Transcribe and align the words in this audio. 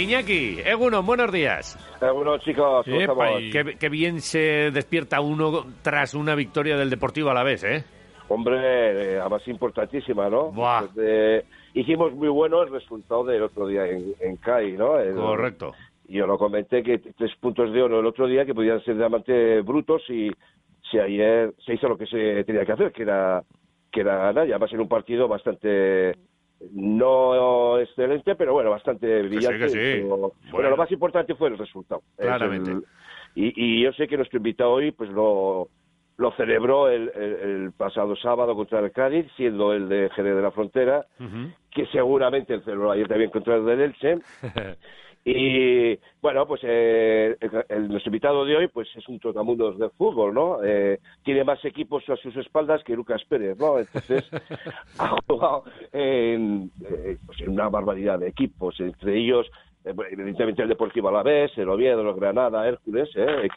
Iñaki, 0.00 0.58
Egunon, 0.64 1.04
buenos 1.04 1.30
días. 1.30 1.78
Bueno, 2.00 2.38
chicos, 2.38 2.86
qué, 3.52 3.76
qué 3.78 3.88
bien 3.88 4.20
se 4.20 4.70
despierta 4.70 5.20
uno 5.20 5.66
tras 5.82 6.14
una 6.14 6.34
victoria 6.34 6.76
del 6.76 6.90
Deportivo 6.90 7.30
a 7.30 7.34
la 7.34 7.42
vez, 7.42 7.64
¿eh? 7.64 7.84
Hombre, 8.28 8.56
eh, 9.14 9.18
además 9.20 9.46
importantísima, 9.48 10.28
¿no? 10.30 10.52
Buah. 10.52 10.80
Pues, 10.80 10.90
eh, 11.00 11.44
hicimos 11.74 12.12
muy 12.14 12.28
bueno 12.28 12.62
el 12.62 12.70
resultado 12.70 13.24
del 13.24 13.42
otro 13.42 13.66
día 13.66 13.86
en, 13.86 14.14
en 14.20 14.36
CAI, 14.36 14.72
¿no? 14.72 14.98
El- 14.98 15.14
Correcto. 15.14 15.74
Yo 16.08 16.26
lo 16.26 16.38
comenté 16.38 16.82
que 16.82 16.98
tres 16.98 17.30
puntos 17.38 17.72
de 17.72 17.82
oro 17.82 18.00
el 18.00 18.06
otro 18.06 18.26
día 18.26 18.44
que 18.44 18.54
podían 18.54 18.82
ser 18.82 18.96
diamantes 18.96 19.64
brutos 19.64 20.02
y 20.08 20.28
si 20.90 20.98
ayer 20.98 21.52
se 21.64 21.74
hizo 21.74 21.88
lo 21.88 21.96
que 21.96 22.06
se 22.06 22.42
tenía 22.44 22.64
que 22.64 22.72
hacer, 22.72 22.90
que 22.92 23.02
era 23.02 23.42
que 23.92 24.00
era 24.00 24.16
ganar, 24.16 24.46
y 24.48 24.50
además 24.52 24.72
en 24.72 24.80
un 24.80 24.88
partido 24.88 25.28
bastante 25.28 26.14
no 26.72 27.78
excelente, 27.78 28.34
pero 28.34 28.52
bueno, 28.52 28.70
bastante 28.70 29.22
brillante. 29.22 29.68
sí. 29.68 29.74
Pero- 29.76 30.06
Bueno. 30.08 30.32
Bueno, 30.52 30.70
lo 30.70 30.76
más 30.76 30.90
importante 30.92 31.34
fue 31.34 31.48
el 31.48 31.58
resultado. 31.58 32.02
Es 32.18 32.26
Claramente. 32.26 32.70
el- 32.72 32.84
y, 33.34 33.52
y 33.56 33.82
yo 33.84 33.92
sé 33.92 34.08
que 34.08 34.16
nuestro 34.16 34.38
invitado 34.38 34.72
hoy 34.72 34.90
pues 34.92 35.08
lo, 35.10 35.68
lo 36.20 36.30
celebró 36.32 36.88
el, 36.88 37.10
el- 37.14 37.50
el 37.50 37.72
pasado 37.72 38.14
sábado 38.16 38.54
contra 38.54 38.78
el 38.80 38.92
Cádiz, 38.92 39.26
siendo 39.36 39.72
el 39.72 39.88
de 39.88 40.10
Jerez 40.14 40.36
de 40.36 40.42
la 40.42 40.50
Frontera, 40.52 41.06
que 41.70 41.86
seguramente 41.86 42.54
el 42.54 42.62
celebró 42.62 42.90
ayer 42.92 43.08
también 43.08 43.30
contra 43.30 43.56
el 43.56 43.64
del 43.64 43.80
Elche. 43.80 44.18
Y 45.22 45.98
bueno, 46.22 46.46
pues 46.46 46.62
eh, 46.64 47.36
el, 47.40 47.50
el- 47.68 47.88
nuestro 47.88 48.08
invitado 48.08 48.44
de 48.46 48.56
hoy 48.56 48.68
pues 48.68 48.88
es 48.96 49.06
un 49.06 49.18
trotamundos 49.20 49.78
del 49.78 49.90
fútbol, 49.90 50.32
¿no? 50.32 50.64
Eh, 50.64 50.98
tiene 51.22 51.44
más 51.44 51.62
equipos 51.64 52.08
a 52.08 52.16
sus 52.16 52.34
espaldas 52.38 52.82
que 52.84 52.96
Lucas 52.96 53.22
Pérez, 53.28 53.58
¿no? 53.58 53.78
Entonces 53.78 54.24
ha 54.98 55.14
jugado 55.28 55.64
en, 55.92 56.70
eh, 56.88 57.18
pues, 57.26 57.38
en 57.42 57.50
una 57.50 57.68
barbaridad 57.68 58.18
de 58.18 58.28
equipos, 58.28 58.80
entre 58.80 59.18
ellos 59.18 59.46
eh, 59.84 59.92
evidentemente 60.10 60.62
el 60.62 60.68
Deportivo 60.70 61.10
Alavés, 61.10 61.52
el 61.58 61.68
Oviedo, 61.68 62.00
el 62.00 62.14
Granada, 62.16 62.66
Hércules, 62.66 63.10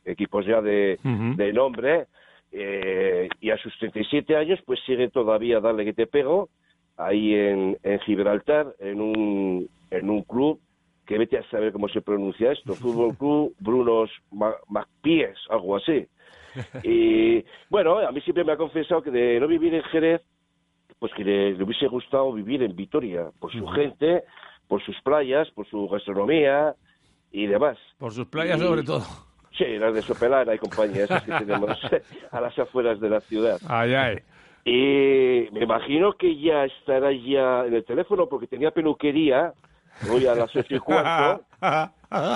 equipos 0.04 0.46
ya 0.46 0.62
de, 0.62 1.00
de 1.38 1.54
nombre. 1.54 2.08
Eh, 2.54 3.28
y 3.42 3.50
a 3.50 3.58
sus 3.58 3.76
37 3.80 4.36
años 4.38 4.60
pues 4.66 4.80
sigue 4.86 5.10
todavía 5.10 5.60
Dale 5.60 5.84
que 5.86 5.94
te 5.94 6.08
pego 6.08 6.50
ahí 6.98 7.34
en, 7.34 7.78
en 7.82 8.00
Gibraltar, 8.02 8.76
en 8.80 9.02
un, 9.02 9.68
en 9.90 10.10
un 10.10 10.22
club 10.24 10.60
que 11.06 11.18
vete 11.18 11.38
a 11.38 11.50
saber 11.50 11.74
cómo 11.74 11.90
se 11.90 12.02
pronuncia 12.02 12.52
esto, 12.52 12.74
Fútbol 12.76 13.18
Club 13.18 13.56
Brunos 13.60 14.10
Ma- 14.32 14.56
Macpies, 14.70 15.36
algo 15.50 15.76
así. 15.78 16.06
Y 16.84 17.44
bueno, 17.70 17.98
a 17.98 18.12
mí 18.12 18.22
siempre 18.22 18.44
me 18.44 18.52
ha 18.52 18.58
confesado 18.58 19.02
que 19.02 19.10
de 19.12 19.40
no 19.40 19.48
vivir 19.48 19.74
en 19.74 19.82
Jerez, 19.86 20.22
pues 21.00 21.12
que 21.16 21.24
le, 21.24 21.54
le 21.56 21.64
hubiese 21.64 21.88
gustado 21.88 22.32
vivir 22.32 22.62
en 22.64 22.76
Vitoria, 22.76 23.32
por 23.40 23.52
su 23.52 23.66
gente, 23.68 24.24
por 24.68 24.82
sus 24.86 24.96
playas, 25.02 25.50
por 25.52 25.68
su 25.68 25.88
gastronomía 25.90 26.76
y 27.32 27.48
demás. 27.48 27.78
Por 27.98 28.14
sus 28.14 28.28
playas 28.28 28.60
Y- 28.60 28.64
sobre 28.64 28.84
todo. 28.84 29.02
Sí, 29.58 29.78
las 29.78 29.94
de 29.94 30.02
Sopelana 30.02 30.56
y 30.56 30.58
compañía, 30.58 31.04
esas 31.04 31.24
que 31.24 31.32
tenemos 31.32 31.78
a 32.32 32.42
las 32.42 32.58
afueras 32.58 33.00
de 33.00 33.10
la 33.10 33.20
ciudad. 33.22 33.60
Ay, 33.68 33.94
ay. 33.94 34.18
Y 34.66 35.50
me 35.52 35.64
imagino 35.64 36.14
que 36.14 36.40
ya 36.40 36.66
estará 36.66 37.12
ya 37.12 37.66
en 37.66 37.74
el 37.74 37.84
teléfono 37.84 38.28
porque 38.28 38.48
tenía 38.48 38.72
peluquería 38.72 39.54
hoy 40.10 40.26
a 40.26 40.36
las 40.36 40.56
ocho 40.56 40.76
y 40.76 40.80
cuarto 40.80 41.46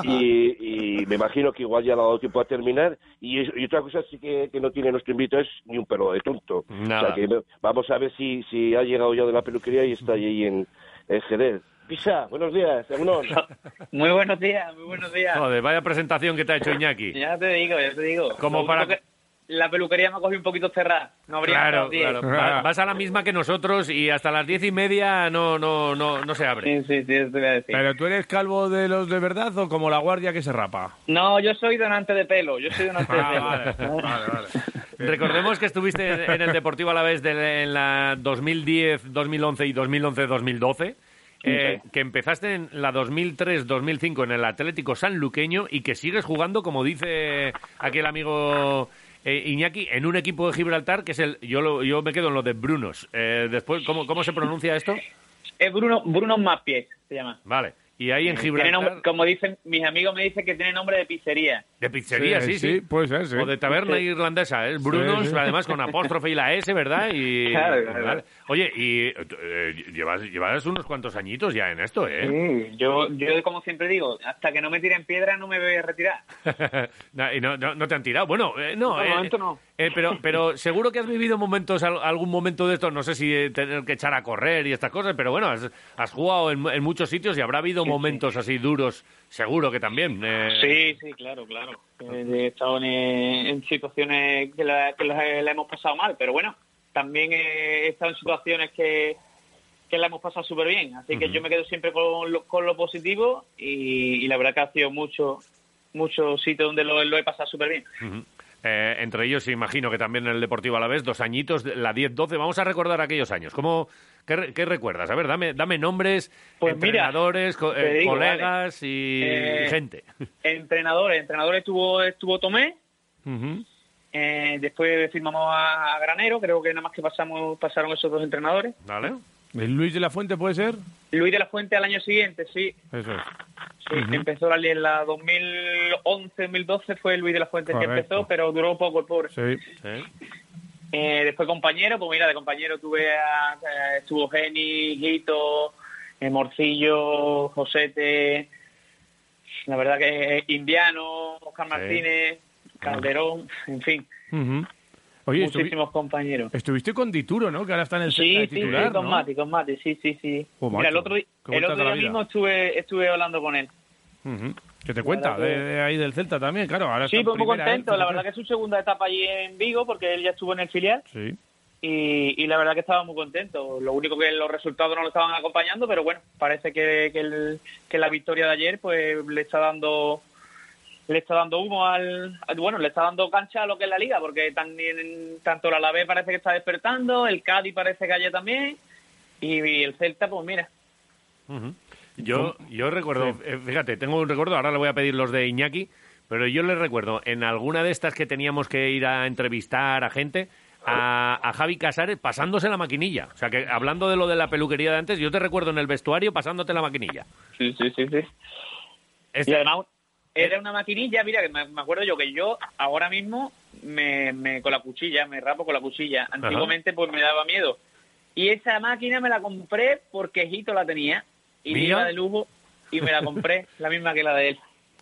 y, 0.03 1.01
y 1.01 1.05
me 1.05 1.15
imagino 1.15 1.51
que 1.51 1.63
igual 1.63 1.83
ya 1.83 1.95
le 1.95 2.01
ha 2.01 2.05
dado 2.05 2.19
tiempo 2.19 2.39
a 2.39 2.45
terminar 2.45 2.97
y, 3.21 3.39
y 3.39 3.65
otra 3.65 3.81
cosa 3.81 4.01
sí 4.09 4.19
que, 4.19 4.49
que 4.51 4.59
no 4.59 4.71
tiene 4.71 4.91
nuestro 4.91 5.11
invitado 5.11 5.41
es 5.41 5.49
ni 5.65 5.77
un 5.77 5.85
pelo 5.85 6.11
de 6.11 6.19
tonto. 6.19 6.65
Nada. 6.69 7.01
O 7.01 7.05
sea 7.05 7.15
que 7.15 7.41
vamos 7.61 7.89
a 7.89 7.97
ver 7.97 8.11
si, 8.17 8.43
si 8.43 8.75
ha 8.75 8.83
llegado 8.83 9.13
ya 9.13 9.25
de 9.25 9.31
la 9.31 9.41
peluquería 9.41 9.85
y 9.85 9.93
está 9.93 10.13
ahí 10.13 10.43
en, 10.45 10.67
en 11.07 11.21
Jerez. 11.21 11.61
Pisa, 11.87 12.27
buenos 12.29 12.53
días, 12.53 12.89
Egunon. 12.91 13.25
Muy 13.91 14.09
buenos 14.11 14.39
días, 14.39 14.75
muy 14.75 14.85
buenos 14.85 15.13
días. 15.13 15.37
Joder, 15.37 15.61
vaya 15.61 15.81
presentación 15.81 16.35
que 16.35 16.43
te 16.43 16.53
ha 16.53 16.55
hecho 16.57 16.71
Iñaki. 16.71 17.13
Ya 17.13 17.37
te 17.37 17.47
digo, 17.47 17.79
ya 17.79 17.93
te 17.95 18.01
digo. 18.01 18.35
Como 18.37 18.61
Lo 18.61 18.67
para- 18.67 18.99
La 19.47 19.69
peluquería 19.69 20.09
me 20.11 20.17
ha 20.17 20.19
cogido 20.19 20.39
un 20.39 20.43
poquito 20.43 20.67
cerrada. 20.69 21.13
No 21.27 21.37
habría 21.37 21.55
Claro, 21.55 21.83
hasta 21.83 21.83
las 21.83 21.91
10. 21.91 22.19
claro. 22.19 22.55
Va- 22.55 22.61
Vas 22.63 22.79
a 22.79 22.85
la 22.85 22.93
misma 22.93 23.23
que 23.23 23.31
nosotros 23.31 23.89
y 23.89 24.09
hasta 24.09 24.29
las 24.31 24.45
diez 24.45 24.61
y 24.65 24.73
media 24.73 25.29
no, 25.29 25.57
no, 25.57 25.95
no, 25.95 26.25
no 26.25 26.35
se 26.35 26.45
abre. 26.45 26.81
Sí, 26.81 26.85
sí, 26.85 27.05
sí, 27.05 27.13
eso 27.15 27.31
te 27.31 27.39
voy 27.39 27.47
a 27.47 27.51
decir. 27.53 27.73
¿Pero 27.73 27.95
tú 27.95 28.05
eres 28.05 28.27
calvo 28.27 28.67
de 28.69 28.89
los 28.89 29.07
de 29.09 29.19
verdad 29.19 29.57
o 29.57 29.69
como 29.69 29.89
la 29.89 29.99
guardia 29.99 30.33
que 30.33 30.41
se 30.41 30.51
rapa? 30.51 30.97
No, 31.07 31.39
yo 31.39 31.53
soy 31.53 31.77
donante 31.77 32.13
de 32.13 32.25
pelo. 32.25 32.59
Yo 32.59 32.69
soy 32.71 32.87
donante 32.87 33.13
de 33.13 33.19
Ah, 33.21 33.31
pelo. 33.31 33.45
vale, 33.45 33.75
vale, 34.03 34.25
vale. 34.33 34.47
Recordemos 34.97 35.57
que 35.59 35.67
estuviste 35.67 36.25
en 36.25 36.41
el 36.41 36.51
Deportivo 36.51 36.89
a 36.89 36.93
la 36.93 37.03
vez 37.03 37.23
en 37.23 37.73
la 37.73 38.15
2010, 38.19 39.13
2011 39.13 39.65
y 39.65 39.73
2011-2012. 39.73 40.95
Eh, 41.43 41.81
que 41.93 41.99
empezaste 41.99 42.55
en 42.55 42.69
la 42.71 42.91
2003-2005 42.91 44.23
en 44.23 44.31
el 44.31 44.45
Atlético 44.45 44.95
Sanluqueño 44.95 45.67
y 45.69 45.81
que 45.81 45.95
sigues 45.95 46.25
jugando, 46.25 46.63
como 46.63 46.83
dice 46.83 47.53
aquí 47.79 47.99
el 47.99 48.05
amigo 48.05 48.89
eh, 49.25 49.43
Iñaki, 49.47 49.87
en 49.91 50.05
un 50.05 50.15
equipo 50.15 50.47
de 50.47 50.53
Gibraltar 50.53 51.03
que 51.03 51.11
es 51.13 51.19
el. 51.19 51.37
Yo, 51.41 51.61
lo- 51.61 51.83
yo 51.83 52.01
me 52.01 52.13
quedo 52.13 52.29
en 52.29 52.33
lo 52.33 52.43
de 52.43 52.53
Brunos. 52.53 53.07
Eh, 53.13 53.47
después, 53.51 53.83
¿cómo, 53.85 54.05
¿cómo 54.07 54.23
se 54.23 54.33
pronuncia 54.33 54.75
esto? 54.75 54.95
Es 55.59 55.73
Bruno, 55.73 56.01
Bruno 56.05 56.37
Mapies, 56.37 56.87
se 57.09 57.15
llama. 57.15 57.39
Vale. 57.43 57.73
Y 57.99 58.11
ahí 58.11 58.27
en 58.27 58.37
Gibraltar. 58.37 58.71
nombre- 58.73 59.01
como 59.03 59.25
dicen, 59.25 59.57
mis 59.63 59.83
amigos 59.83 60.13
me 60.13 60.23
dicen 60.23 60.45
que 60.45 60.53
tiene 60.53 60.71
nombre 60.71 60.97
de 60.99 61.05
pizzería. 61.07 61.65
De 61.79 61.89
pizzería, 61.89 62.41
sí, 62.41 62.59
sí. 62.59 62.81
puede 62.81 63.07
ser, 63.07 63.25
sí. 63.25 63.35
O 63.35 63.45
de 63.45 63.57
taberna 63.57 63.99
irlandesa, 63.99 64.69
¿eh? 64.69 64.77
Brunos, 64.77 65.23
Sí, 65.25 65.31
sí. 65.31 65.35
además 65.37 65.65
con 65.65 65.81
apóstrofe 65.81 66.29
y 66.29 66.35
la 66.35 66.53
S, 66.53 66.71
¿verdad? 66.73 67.09
Y, 67.11 67.47
Claro, 67.51 67.83
claro. 67.91 68.23
Oye, 68.49 68.71
y 68.75 69.07
eh, 69.41 69.73
llevas, 69.93 70.21
llevas 70.21 70.65
unos 70.67 70.85
cuantos 70.85 71.15
añitos 71.15 71.53
ya 71.55 71.71
en 71.71 71.79
esto, 71.79 72.07
¿eh? 72.07 72.27
Sí, 72.69 72.77
yo, 72.77 73.07
yo, 73.13 73.41
como 73.41 73.61
siempre 73.61 73.87
digo, 73.87 74.19
hasta 74.23 74.51
que 74.51 74.61
no 74.61 74.69
me 74.69 74.79
tiren 74.79 75.03
piedra 75.05 75.35
no 75.37 75.47
me 75.47 75.57
voy 75.59 75.75
a 75.75 75.81
retirar. 75.81 76.19
No, 77.13 77.33
y 77.33 77.41
no, 77.41 77.57
no, 77.57 77.73
no 77.73 77.87
te 77.87 77.95
han 77.95 78.03
tirado. 78.03 78.27
Bueno, 78.27 78.53
eh, 78.59 78.75
no. 78.75 78.95
No, 78.95 78.99
de 79.01 79.07
eh, 79.07 79.09
momento 79.09 79.37
no. 79.39 79.59
Eh, 79.79 79.91
pero, 79.93 80.17
pero 80.21 80.57
seguro 80.57 80.91
que 80.91 80.99
has 80.99 81.07
vivido 81.07 81.37
momentos, 81.37 81.83
al- 81.83 81.99
algún 82.01 82.29
momento 82.29 82.67
de 82.67 82.73
esto, 82.75 82.89
no 82.89 83.03
sé 83.03 83.13
si 83.15 83.33
eh, 83.33 83.49
tener 83.51 83.83
que 83.85 83.93
echar 83.93 84.13
a 84.13 84.23
correr 84.23 84.65
y 84.65 84.73
estas 84.73 84.89
cosas, 84.91 85.13
pero 85.15 85.31
bueno, 85.31 85.47
has, 85.47 85.69
has 85.95 86.11
jugado 86.11 86.51
en, 86.51 86.65
en 86.67 86.81
muchos 86.83 87.09
sitios 87.09 87.37
y 87.37 87.41
habrá 87.41 87.59
habido 87.59 87.85
momentos 87.85 88.35
así 88.37 88.57
duros, 88.57 89.05
seguro 89.29 89.69
que 89.71 89.79
también. 89.79 90.19
eh, 90.23 90.49
Sí, 90.61 90.97
sí, 91.07 91.13
claro, 91.13 91.45
claro. 91.45 91.79
Eh, 91.99 92.25
He 92.27 92.47
estado 92.47 92.77
en, 92.77 92.85
en 92.85 93.63
situaciones 93.67 94.53
que, 94.55 94.63
la, 94.63 94.93
que 94.93 95.03
la, 95.03 95.41
la 95.43 95.51
hemos 95.51 95.67
pasado 95.67 95.95
mal, 95.95 96.15
pero 96.17 96.33
bueno, 96.33 96.55
también 96.93 97.31
he 97.33 97.87
estado 97.89 98.11
en 98.11 98.17
situaciones 98.17 98.71
que, 98.71 99.15
que 99.89 99.97
la 99.99 100.07
hemos 100.07 100.21
pasado 100.21 100.43
súper 100.43 100.67
bien. 100.69 100.95
Así 100.95 101.17
que 101.19 101.29
yo 101.29 101.39
me 101.41 101.49
quedo 101.49 101.63
siempre 101.65 101.91
con 101.93 102.31
lo, 102.31 102.45
con 102.45 102.65
lo 102.65 102.75
positivo 102.75 103.45
y, 103.57 104.25
y 104.25 104.27
la 104.27 104.37
verdad 104.37 104.53
que 104.55 104.59
ha 104.61 104.71
sido 104.71 104.89
mucho, 104.89 105.37
muchos 105.93 106.41
sitios 106.41 106.69
donde 106.69 106.83
lo, 106.83 107.03
lo 107.03 107.17
he 107.17 107.23
pasado 107.23 107.47
súper 107.47 107.69
bien. 107.69 108.25
Eh, 108.67 108.95
entre 109.03 109.25
ellos, 109.25 109.47
imagino 109.47 109.89
que 109.89 109.97
también 109.97 110.27
en 110.27 110.33
el 110.35 110.41
Deportivo 110.41 110.75
a 110.77 110.79
la 110.79 110.87
vez, 110.87 111.03
dos 111.03 111.21
añitos, 111.21 111.63
la 111.65 111.93
10-12. 111.93 112.37
Vamos 112.37 112.59
a 112.59 112.63
recordar 112.63 112.99
aquellos 113.01 113.31
años. 113.31 113.53
¿Cómo, 113.53 113.87
qué, 114.25 114.35
re- 114.35 114.53
qué 114.53 114.65
recuerdas? 114.65 115.09
A 115.09 115.15
ver, 115.15 115.27
dame, 115.27 115.53
dame 115.53 115.77
nombres, 115.77 116.31
Pues 116.59 116.75
mira, 116.75 116.87
entrenadores, 117.05 117.55
co- 117.55 117.75
eh, 117.75 117.99
digo, 117.99 118.11
colegas 118.13 118.83
y, 118.83 119.21
Eh, 119.23 119.63
y 119.65 119.69
gente. 119.69 120.03
Entrenadores, 120.43 121.21
entrenadores 121.21 121.59
estuvo, 121.59 122.03
estuvo 122.03 122.39
Tomé, 122.39 122.75
eh, 124.11 124.57
después 124.59 125.11
firmamos 125.11 125.41
a, 125.53 125.95
a 125.95 125.99
Granero, 125.99 126.39
creo 126.39 126.61
que 126.61 126.69
nada 126.69 126.81
más 126.81 126.91
que 126.91 127.01
pasamos 127.01 127.57
pasaron 127.59 127.91
esos 127.91 128.11
dos 128.11 128.23
entrenadores. 128.23 128.73
¿Vale? 128.85 129.13
¿El 129.57 129.73
Luis 129.73 129.93
de 129.93 129.99
la 129.99 130.09
Fuente 130.09 130.37
puede 130.37 130.55
ser? 130.55 130.75
Luis 131.11 131.31
de 131.31 131.39
la 131.39 131.47
Fuente 131.47 131.75
al 131.75 131.83
año 131.83 131.99
siguiente, 131.99 132.45
sí, 132.53 132.73
Eso 132.91 133.13
es. 133.13 133.21
Sí, 133.89 133.95
empezó 134.11 134.49
la, 134.49 134.57
en 134.57 134.81
la 134.81 135.05
2011-2012 135.05 136.97
fue 136.97 137.17
Luis 137.17 137.33
de 137.33 137.39
la 137.39 137.45
Fuente 137.45 137.73
que 137.73 137.85
empezó, 137.85 138.27
pero 138.27 138.51
duró 138.51 138.77
poco 138.77 138.99
el 138.99 139.05
pobre. 139.05 139.29
Sí. 139.29 139.57
Sí. 139.81 140.03
Eh, 140.91 141.21
después 141.25 141.47
compañero, 141.47 141.99
pues 141.99 142.11
mira, 142.11 142.27
de 142.27 142.33
compañero 142.33 142.77
tuve 142.79 143.09
a, 143.11 143.53
eh, 143.55 143.97
estuvo 143.99 144.29
Geni, 144.29 144.97
Gito, 144.97 145.73
eh, 146.19 146.29
Morcillo, 146.29 147.49
Josete, 147.49 148.49
la 149.65 149.75
verdad 149.75 149.97
que 149.97 150.37
eh, 150.37 150.43
Indiano, 150.47 151.37
Oscar. 151.37 151.67
Martínez, 151.67 152.39
Calderón, 152.79 153.49
en 153.67 153.81
fin. 153.81 154.07
Oye, 155.27 155.43
muchísimos 155.43 155.91
compañeros. 155.91 156.53
estuviste 156.53 156.93
con 156.93 157.11
Dituro, 157.11 157.51
¿no? 157.51 157.65
Que 157.65 157.73
ahora 157.73 157.83
está 157.83 157.97
en 157.97 158.03
el 158.03 158.11
Sí, 158.13 158.33
de 158.35 158.47
sí, 158.47 158.55
titular, 158.55 158.87
sí, 158.87 158.93
con 158.93 159.03
¿no? 159.05 159.11
Mati, 159.11 159.35
con 159.35 159.49
Mati, 159.49 159.77
sí, 159.77 159.99
sí, 160.01 160.17
sí. 160.21 160.47
Oh, 160.59 160.69
Mira, 160.69 160.89
el 160.89 160.97
otro, 160.97 161.15
el 161.17 161.65
otro 161.65 161.75
día 161.83 161.95
mismo 161.95 162.21
estuve, 162.21 162.79
estuve 162.79 163.09
hablando 163.09 163.41
con 163.41 163.55
él. 163.55 163.67
Ujú. 164.23 164.53
¿Qué 164.85 164.93
te 164.93 165.03
cuenta? 165.03 165.37
De, 165.37 165.81
ahí 165.81 165.97
del 165.97 166.13
Celta 166.13 166.39
también, 166.39 166.65
claro. 166.67 166.89
Ahora 166.89 167.07
Sí, 167.09 167.17
pues 167.17 167.37
muy 167.37 167.45
primera, 167.45 167.65
contento. 167.65 167.93
¿eh? 167.93 167.97
La 167.97 168.05
verdad 168.05 168.23
que 168.23 168.29
es 168.29 168.35
su 168.35 168.45
segunda 168.45 168.79
etapa 168.79 169.05
allí 169.05 169.23
en 169.27 169.57
Vigo, 169.57 169.85
porque 169.85 170.13
él 170.13 170.23
ya 170.23 170.29
estuvo 170.29 170.53
en 170.53 170.61
el 170.61 170.69
filial. 170.69 171.03
Sí. 171.11 171.35
Y, 171.81 172.41
y 172.41 172.47
la 172.47 172.57
verdad 172.57 172.73
que 172.73 172.79
estaba 172.79 173.03
muy 173.03 173.13
contento. 173.15 173.79
Lo 173.81 173.91
único 173.93 174.17
que 174.17 174.31
los 174.31 174.49
resultados 174.49 174.95
no 174.95 175.01
lo 175.01 175.09
estaban 175.09 175.33
acompañando, 175.35 175.87
pero 175.87 176.03
bueno, 176.03 176.21
parece 176.39 176.71
que, 176.71 177.09
que, 177.11 177.19
el- 177.19 177.59
que 177.89 177.97
la 177.97 178.07
victoria 178.09 178.45
de 178.47 178.53
ayer 178.53 178.79
pues 178.79 179.25
le 179.27 179.41
está 179.41 179.59
dando 179.59 180.21
le 181.07 181.19
está 181.19 181.35
dando 181.35 181.59
humo 181.59 181.85
al, 181.85 182.39
bueno 182.57 182.77
le 182.77 182.89
está 182.89 183.03
dando 183.03 183.29
cancha 183.29 183.63
a 183.63 183.65
lo 183.65 183.77
que 183.77 183.85
es 183.85 183.89
la 183.89 183.97
liga 183.97 184.19
porque 184.19 184.51
también 184.51 185.37
tanto 185.43 185.69
el 185.69 185.75
Alavés 185.75 186.05
parece 186.05 186.31
que 186.31 186.37
está 186.37 186.51
despertando 186.51 187.27
el 187.27 187.41
Cádiz 187.43 187.73
parece 187.73 188.05
que 188.07 188.13
ayer 188.13 188.31
también 188.31 188.77
y, 189.39 189.61
y 189.63 189.83
el 189.83 189.93
Celta 189.95 190.29
pues 190.29 190.45
mira. 190.45 190.69
Yo, 192.17 192.55
yo 192.69 192.89
recuerdo, 192.89 193.29
eh, 193.45 193.59
fíjate, 193.63 193.95
tengo 193.95 194.19
un 194.19 194.27
recuerdo, 194.27 194.55
ahora 194.55 194.71
le 194.71 194.77
voy 194.77 194.89
a 194.89 194.93
pedir 194.93 195.13
los 195.13 195.31
de 195.31 195.47
Iñaki, 195.47 195.87
pero 196.27 196.47
yo 196.47 196.63
le 196.63 196.75
recuerdo 196.75 197.21
en 197.25 197.43
alguna 197.43 197.83
de 197.83 197.91
estas 197.91 198.15
que 198.15 198.25
teníamos 198.25 198.67
que 198.67 198.89
ir 198.89 199.05
a 199.05 199.27
entrevistar 199.27 200.03
a 200.03 200.09
gente, 200.09 200.49
a, 200.85 201.39
a 201.41 201.53
Javi 201.53 201.77
Casares 201.77 202.17
pasándose 202.17 202.69
la 202.69 202.77
maquinilla. 202.77 203.29
O 203.33 203.37
sea, 203.37 203.49
que 203.49 203.67
hablando 203.67 204.09
de 204.09 204.15
lo 204.17 204.25
de 204.27 204.35
la 204.35 204.49
peluquería 204.49 204.91
de 204.91 204.97
antes, 204.97 205.19
yo 205.19 205.29
te 205.31 205.39
recuerdo 205.39 205.69
en 205.69 205.77
el 205.77 205.87
vestuario 205.87 206.33
pasándote 206.33 206.73
la 206.73 206.81
maquinilla. 206.81 207.25
sí 207.57 207.73
sí 207.77 207.91
sí 207.95 208.07
sí 208.07 208.19
Este- 209.31 209.51
Y 209.51 209.53
además 209.53 209.85
era 210.43 210.59
una 210.59 210.71
maquinilla, 210.71 211.23
mira, 211.23 211.41
que 211.41 211.49
me, 211.49 211.65
me 211.65 211.81
acuerdo 211.81 212.03
yo 212.03 212.15
que 212.17 212.31
yo 212.31 212.57
ahora 212.77 213.09
mismo 213.09 213.51
me, 213.83 214.33
me 214.33 214.61
con 214.61 214.71
la 214.71 214.79
cuchilla, 214.79 215.25
me 215.27 215.39
rapo 215.41 215.65
con 215.65 215.73
la 215.73 215.81
cuchilla. 215.81 216.27
Antiguamente 216.31 216.93
pues 216.93 217.11
me 217.11 217.21
daba 217.21 217.45
miedo. 217.45 217.77
Y 218.35 218.49
esa 218.49 218.79
máquina 218.79 219.19
me 219.19 219.29
la 219.29 219.41
compré 219.41 220.01
porque 220.11 220.47
Jito 220.47 220.73
la 220.73 220.85
tenía 220.85 221.23
y 221.63 221.73
¿Mía? 221.73 221.83
iba 221.89 222.05
de 222.05 222.13
lujo 222.13 222.47
y 222.91 223.01
me 223.01 223.11
la 223.11 223.23
compré, 223.23 223.67
la 223.79 223.89
misma 223.89 224.13
que 224.13 224.23
la 224.23 224.35
de 224.35 224.49
él. 224.49 224.59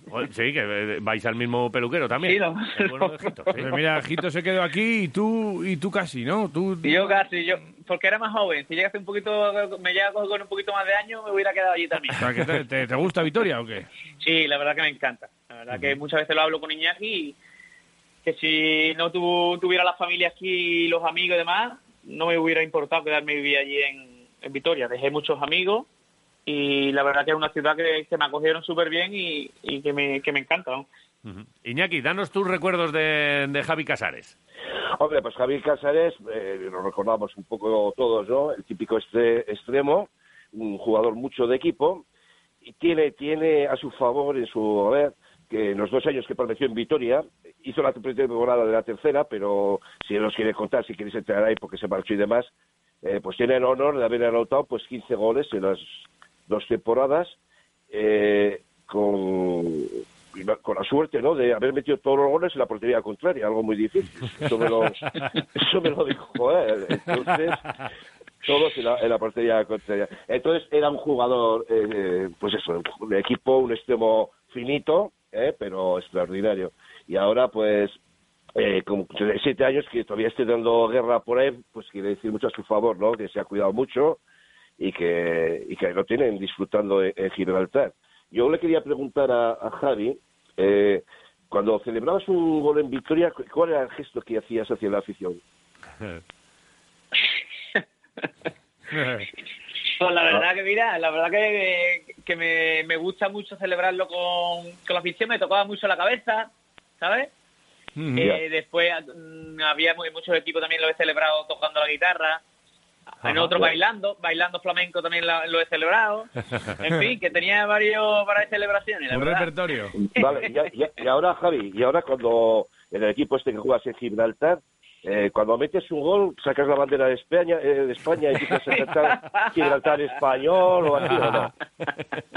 Joder, 0.09 0.33
Sí, 0.33 0.53
que 0.53 0.59
eh, 0.59 0.97
vais 1.01 1.25
al 1.25 1.35
mismo 1.35 1.71
peluquero 1.71 2.07
también. 2.07 2.33
Sí, 2.33 2.39
lo- 2.39 2.55
El 2.77 2.88
bueno 2.89 3.09
de 3.09 3.17
Jito, 3.17 3.43
sí. 3.45 3.51
Pues 3.61 3.73
mira, 3.73 4.01
Jito 4.01 4.29
se 4.29 4.43
quedó 4.43 4.61
aquí 4.61 5.03
y 5.03 5.07
tú, 5.07 5.63
y 5.65 5.77
tú 5.77 5.89
casi, 5.89 6.23
¿no? 6.23 6.49
Tú, 6.49 6.79
yo 6.83 7.07
casi, 7.07 7.43
yo, 7.45 7.55
porque 7.85 8.07
era 8.07 8.17
más 8.19 8.31
joven. 8.31 8.65
Si 8.67 8.75
llegase 8.75 8.97
un 8.97 9.05
poquito, 9.05 9.77
me 9.79 9.93
llega 9.93 10.11
con 10.11 10.41
un 10.41 10.47
poquito 10.47 10.71
más 10.73 10.85
de 10.85 10.93
años, 10.93 11.23
me 11.25 11.31
hubiera 11.31 11.53
quedado 11.53 11.73
allí 11.73 11.87
también. 11.87 12.13
O 12.15 12.17
sea, 12.19 12.33
que 12.33 12.43
te, 12.45 12.65
te- 12.65 12.87
te 12.87 12.95
gusta 12.95 13.21
Vitoria 13.23 13.59
o 13.61 13.65
qué? 13.65 13.85
Sí, 14.19 14.47
la 14.47 14.57
verdad 14.57 14.75
que 14.75 14.81
me 14.81 14.89
encanta. 14.89 15.29
La 15.49 15.55
verdad 15.55 15.79
que 15.79 15.95
muchas 15.95 16.21
veces 16.21 16.35
lo 16.35 16.41
hablo 16.41 16.59
con 16.59 16.71
Iñaki 16.71 17.05
y 17.07 17.35
que 18.23 18.33
si 18.33 18.93
no 18.97 19.11
tu- 19.11 19.57
tuviera 19.61 19.83
la 19.83 19.93
familia 19.93 20.29
aquí 20.29 20.85
y 20.85 20.87
los 20.87 21.03
amigos 21.03 21.35
y 21.35 21.39
demás, 21.39 21.73
no 22.03 22.27
me 22.27 22.37
hubiera 22.37 22.63
importado 22.63 23.03
quedarme 23.03 23.33
y 23.33 23.37
vivir 23.37 23.57
allí 23.57 23.77
en, 23.81 24.27
en 24.41 24.53
Vitoria. 24.53 24.88
Dejé 24.88 25.09
muchos 25.11 25.41
amigos 25.41 25.85
y 26.45 26.91
la 26.91 27.03
verdad 27.03 27.25
que 27.25 27.31
es 27.31 27.38
una 27.38 27.49
ciudad 27.49 27.75
que, 27.75 28.05
que 28.09 28.17
me 28.17 28.25
acogieron 28.25 28.63
súper 28.63 28.89
bien 28.89 29.13
y, 29.15 29.49
y 29.63 29.81
que, 29.81 29.93
me, 29.93 30.21
que 30.21 30.31
me 30.31 30.39
encanta. 30.39 30.71
¿no? 30.71 30.88
Iñaki, 31.63 32.01
danos 32.01 32.31
tus 32.31 32.48
recuerdos 32.48 32.92
de, 32.92 33.48
de 33.50 33.63
Javi 33.63 33.86
Casares. 33.86 34.38
Hombre, 35.00 35.22
pues 35.22 35.36
Javier 35.36 35.62
Casares, 35.62 36.13
eh, 36.33 36.57
lo 36.72 36.81
recordamos 36.81 37.36
un 37.36 37.44
poco 37.44 37.94
todos, 37.98 38.30
¿no? 38.30 38.51
El 38.51 38.63
típico 38.63 38.98
este, 38.98 39.51
extremo, 39.51 40.10
un 40.54 40.77
jugador 40.77 41.16
mucho 41.16 41.48
de 41.48 41.56
equipo, 41.56 42.06
y 42.62 42.74
tiene, 42.74 43.12
tiene 43.12 43.68
a 43.68 43.75
su 43.75 43.92
favor 43.92 44.38
en 44.38 44.45
su 44.45 44.88
haber 44.88 45.13
que 45.50 45.72
en 45.72 45.77
los 45.77 45.92
dos 45.92 46.06
años 46.07 46.25
que 46.27 46.33
permaneció 46.33 46.66
en 46.66 46.74
Vitoria, 46.74 47.24
hizo 47.63 47.83
la 47.83 47.94
temporada 47.94 48.66
de 48.66 48.72
la 48.72 48.81
tercera, 48.81 49.25
pero 49.25 49.80
si 50.07 50.16
él 50.16 50.24
nos 50.24 50.33
quiere 50.33 50.54
contar, 50.54 50.86
si 50.86 50.95
queréis 50.95 51.16
entrar 51.16 51.44
ahí 51.44 51.56
porque 51.56 51.77
se 51.77 51.88
marchó 51.88 52.13
y 52.13 52.18
demás, 52.18 52.45
eh, 53.04 53.19
pues 53.22 53.38
tiene 53.38 53.57
el 53.57 53.63
honor 53.63 53.98
de 53.98 54.06
haber 54.06 54.24
anotado 54.24 54.63
pues 54.63 54.83
15 54.88 55.13
goles 55.13 55.48
en 55.51 55.62
las 55.62 55.77
dos 56.48 56.66
temporadas, 56.68 57.27
eh, 57.89 58.63
con, 58.88 59.75
con 60.61 60.75
la 60.75 60.83
suerte 60.83 61.21
¿no? 61.21 61.35
de 61.35 61.53
haber 61.53 61.73
metido 61.73 61.97
todos 61.97 62.17
los 62.17 62.29
goles 62.29 62.53
en 62.53 62.59
la 62.59 62.65
portería 62.65 63.01
contraria, 63.01 63.47
algo 63.47 63.63
muy 63.63 63.75
difícil. 63.75 64.29
Eso 64.39 64.57
me 64.57 64.69
lo, 64.69 64.85
eso 64.85 65.81
me 65.83 65.89
lo 65.89 66.05
dijo 66.05 66.51
él. 66.57 66.85
Entonces, 66.89 67.51
todos 68.45 68.77
en 68.77 68.85
la, 68.85 68.99
en 68.99 69.09
la 69.09 69.17
portería 69.17 69.65
contraria. 69.65 70.07
Entonces, 70.27 70.67
era 70.71 70.89
un 70.89 70.97
jugador, 70.97 71.65
eh, 71.69 72.29
pues 72.39 72.53
eso, 72.53 72.81
de 73.07 73.19
equipo, 73.19 73.57
un 73.57 73.71
extremo 73.71 74.31
finito, 74.53 75.11
eh, 75.31 75.55
pero 75.57 75.99
extraordinario. 75.99 76.71
Y 77.07 77.17
ahora, 77.17 77.47
pues, 77.47 77.91
eh, 78.55 78.83
con 78.83 79.07
siete 79.43 79.65
años 79.65 79.85
que 79.91 80.03
todavía 80.05 80.29
esté 80.29 80.45
dando 80.45 80.88
guerra 80.88 81.19
por 81.19 81.41
él, 81.41 81.63
pues 81.71 81.88
quiere 81.89 82.09
decir 82.09 82.31
mucho 82.31 82.47
a 82.47 82.51
su 82.51 82.63
favor, 82.63 82.97
¿no? 82.97 83.13
Que 83.13 83.27
se 83.29 83.39
ha 83.39 83.45
cuidado 83.45 83.73
mucho 83.73 84.19
y 84.77 84.91
que, 84.91 85.65
y 85.67 85.75
que 85.75 85.91
lo 85.91 86.05
tienen 86.05 86.39
disfrutando 86.39 87.03
en, 87.03 87.13
en 87.15 87.31
Gibraltar. 87.31 87.93
Yo 88.31 88.49
le 88.49 88.59
quería 88.59 88.83
preguntar 88.83 89.31
a, 89.31 89.51
a 89.51 89.71
Javi, 89.71 90.17
eh, 90.57 91.03
cuando 91.49 91.79
celebrabas 91.79 92.27
un 92.27 92.61
gol 92.61 92.79
en 92.79 92.89
victoria, 92.89 93.31
cu- 93.31 93.45
¿cuál 93.53 93.69
era 93.71 93.83
el 93.83 93.91
gesto 93.91 94.21
que 94.21 94.37
hacías 94.37 94.67
hacia 94.69 94.89
la 94.89 94.99
afición? 94.99 95.39
Pues 99.97 100.13
la 100.13 100.23
verdad 100.23 100.53
que, 100.55 100.63
mira, 100.63 100.97
la 100.99 101.09
verdad 101.09 101.31
que, 101.31 102.15
que 102.25 102.35
me, 102.35 102.83
me 102.85 102.97
gusta 102.97 103.29
mucho 103.29 103.55
celebrarlo 103.57 104.07
con, 104.07 104.63
con 104.85 104.93
la 104.93 104.99
afición, 104.99 105.29
me 105.29 105.39
tocaba 105.39 105.63
mucho 105.63 105.87
la 105.87 105.95
cabeza, 105.97 106.51
¿sabes? 106.99 107.29
Mm, 107.95 108.17
Eh, 108.19 108.49
después 108.49 108.91
mm, 109.15 109.61
había 109.61 109.93
mu- 109.93 110.03
muchos 110.11 110.35
equipos 110.35 110.61
también 110.61 110.81
lo 110.81 110.89
he 110.89 110.93
celebrado 110.95 111.45
tocando 111.47 111.79
la 111.79 111.87
guitarra. 111.87 112.41
En 113.23 113.37
otros 113.37 113.59
bailando, 113.61 114.17
bailando 114.21 114.59
flamenco 114.59 115.01
también 115.01 115.25
la- 115.25 115.45
lo 115.47 115.59
he 115.61 115.65
celebrado. 115.65 116.25
En 116.79 116.99
fin, 116.99 117.19
que 117.19 117.29
tenía 117.29 117.65
varios 117.65 118.25
varias 118.25 118.49
celebraciones, 118.49 119.09
la 119.09 119.17
Un 119.17 119.23
verdad. 119.25 119.39
repertorio. 119.39 119.85
Vale, 120.21 120.47
y, 120.73 120.81
y 120.81 121.03
y 121.03 121.07
ahora, 121.07 121.33
Javi, 121.35 121.71
y 121.73 121.83
ahora 121.83 122.01
cuando 122.01 122.67
en 122.91 123.03
el 123.03 123.09
equipo 123.09 123.37
este 123.37 123.51
que 123.51 123.57
juegas 123.57 123.85
en 123.87 123.95
Gibraltar, 123.95 124.59
eh, 125.03 125.29
cuando 125.31 125.55
metes 125.57 125.89
un 125.91 126.01
gol, 126.01 126.35
sacas 126.43 126.67
la 126.67 126.73
bandera 126.75 127.05
de 127.07 127.13
España, 127.13 127.57
eh, 127.61 127.85
de 127.85 127.93
España 127.93 128.31
y 128.31 128.33
empiezas 128.35 128.67
a 128.67 128.75
cantar 128.75 129.31
Gibraltar 129.53 130.01
español 130.01 130.87
o 130.87 130.95
así, 130.95 131.15
¿o 131.15 131.31
no? 131.31 131.53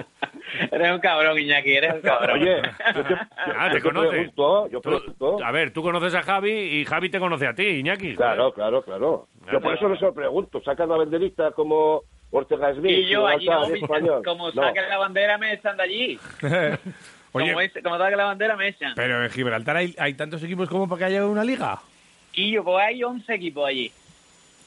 Eres 0.72 0.92
un 0.92 0.98
cabrón, 1.00 1.38
Iñaki, 1.38 1.74
eres 1.76 1.94
un 1.94 2.00
cabrón. 2.00 2.40
Oye, 2.40 2.62
yo 2.94 3.04
te, 3.04 3.14
Ah, 3.36 3.68
yo 3.68 3.74
te 3.74 3.82
conoce. 3.82 4.08
pregunto, 4.08 4.68
yo 4.68 4.80
Tú- 4.80 4.90
pregunto. 4.90 5.44
a 5.44 5.50
ver, 5.50 5.72
tú 5.72 5.82
conoces 5.82 6.14
a 6.14 6.22
Javi 6.22 6.50
y 6.52 6.84
Javi 6.84 7.10
te 7.10 7.18
conoce 7.18 7.46
a 7.46 7.54
ti, 7.54 7.66
Iñaki. 7.66 8.16
Claro, 8.16 8.52
claro, 8.52 8.82
claro. 8.82 9.28
Yo 9.52 9.60
por 9.60 9.74
eso 9.74 9.88
no 9.88 9.96
se 9.96 10.04
lo 10.04 10.14
pregunto. 10.14 10.60
Sacas 10.62 10.88
la 10.88 10.96
banderita 10.96 11.50
como 11.52 12.02
Ortega 12.30 12.74
Smith, 12.74 12.90
y 12.98 13.06
yo 13.08 13.26
allí, 13.26 13.46
como, 13.46 13.64
español. 13.74 14.22
como 14.24 14.50
No. 14.50 14.62
saquen 14.62 14.88
la 14.88 14.98
bandera, 14.98 15.38
me 15.38 15.52
echan 15.54 15.76
de 15.76 15.82
allí. 15.82 16.18
Oye, 17.32 17.48
Como, 17.50 17.60
es- 17.60 17.72
como 17.82 17.98
saquen 17.98 18.16
la 18.18 18.24
bandera, 18.24 18.56
me 18.56 18.68
echan. 18.68 18.92
pero 18.96 19.22
en 19.24 19.30
Gibraltar 19.30 19.76
hay, 19.76 19.94
hay 19.98 20.14
tantos 20.14 20.42
equipos 20.42 20.68
como 20.68 20.88
para 20.88 20.98
que 21.00 21.04
haya 21.06 21.26
una 21.26 21.44
liga. 21.44 21.78
Y 22.34 22.52
yo, 22.52 22.64
pues 22.64 22.76
hay 22.84 23.02
11 23.02 23.34
equipos 23.34 23.66
allí. 23.68 23.90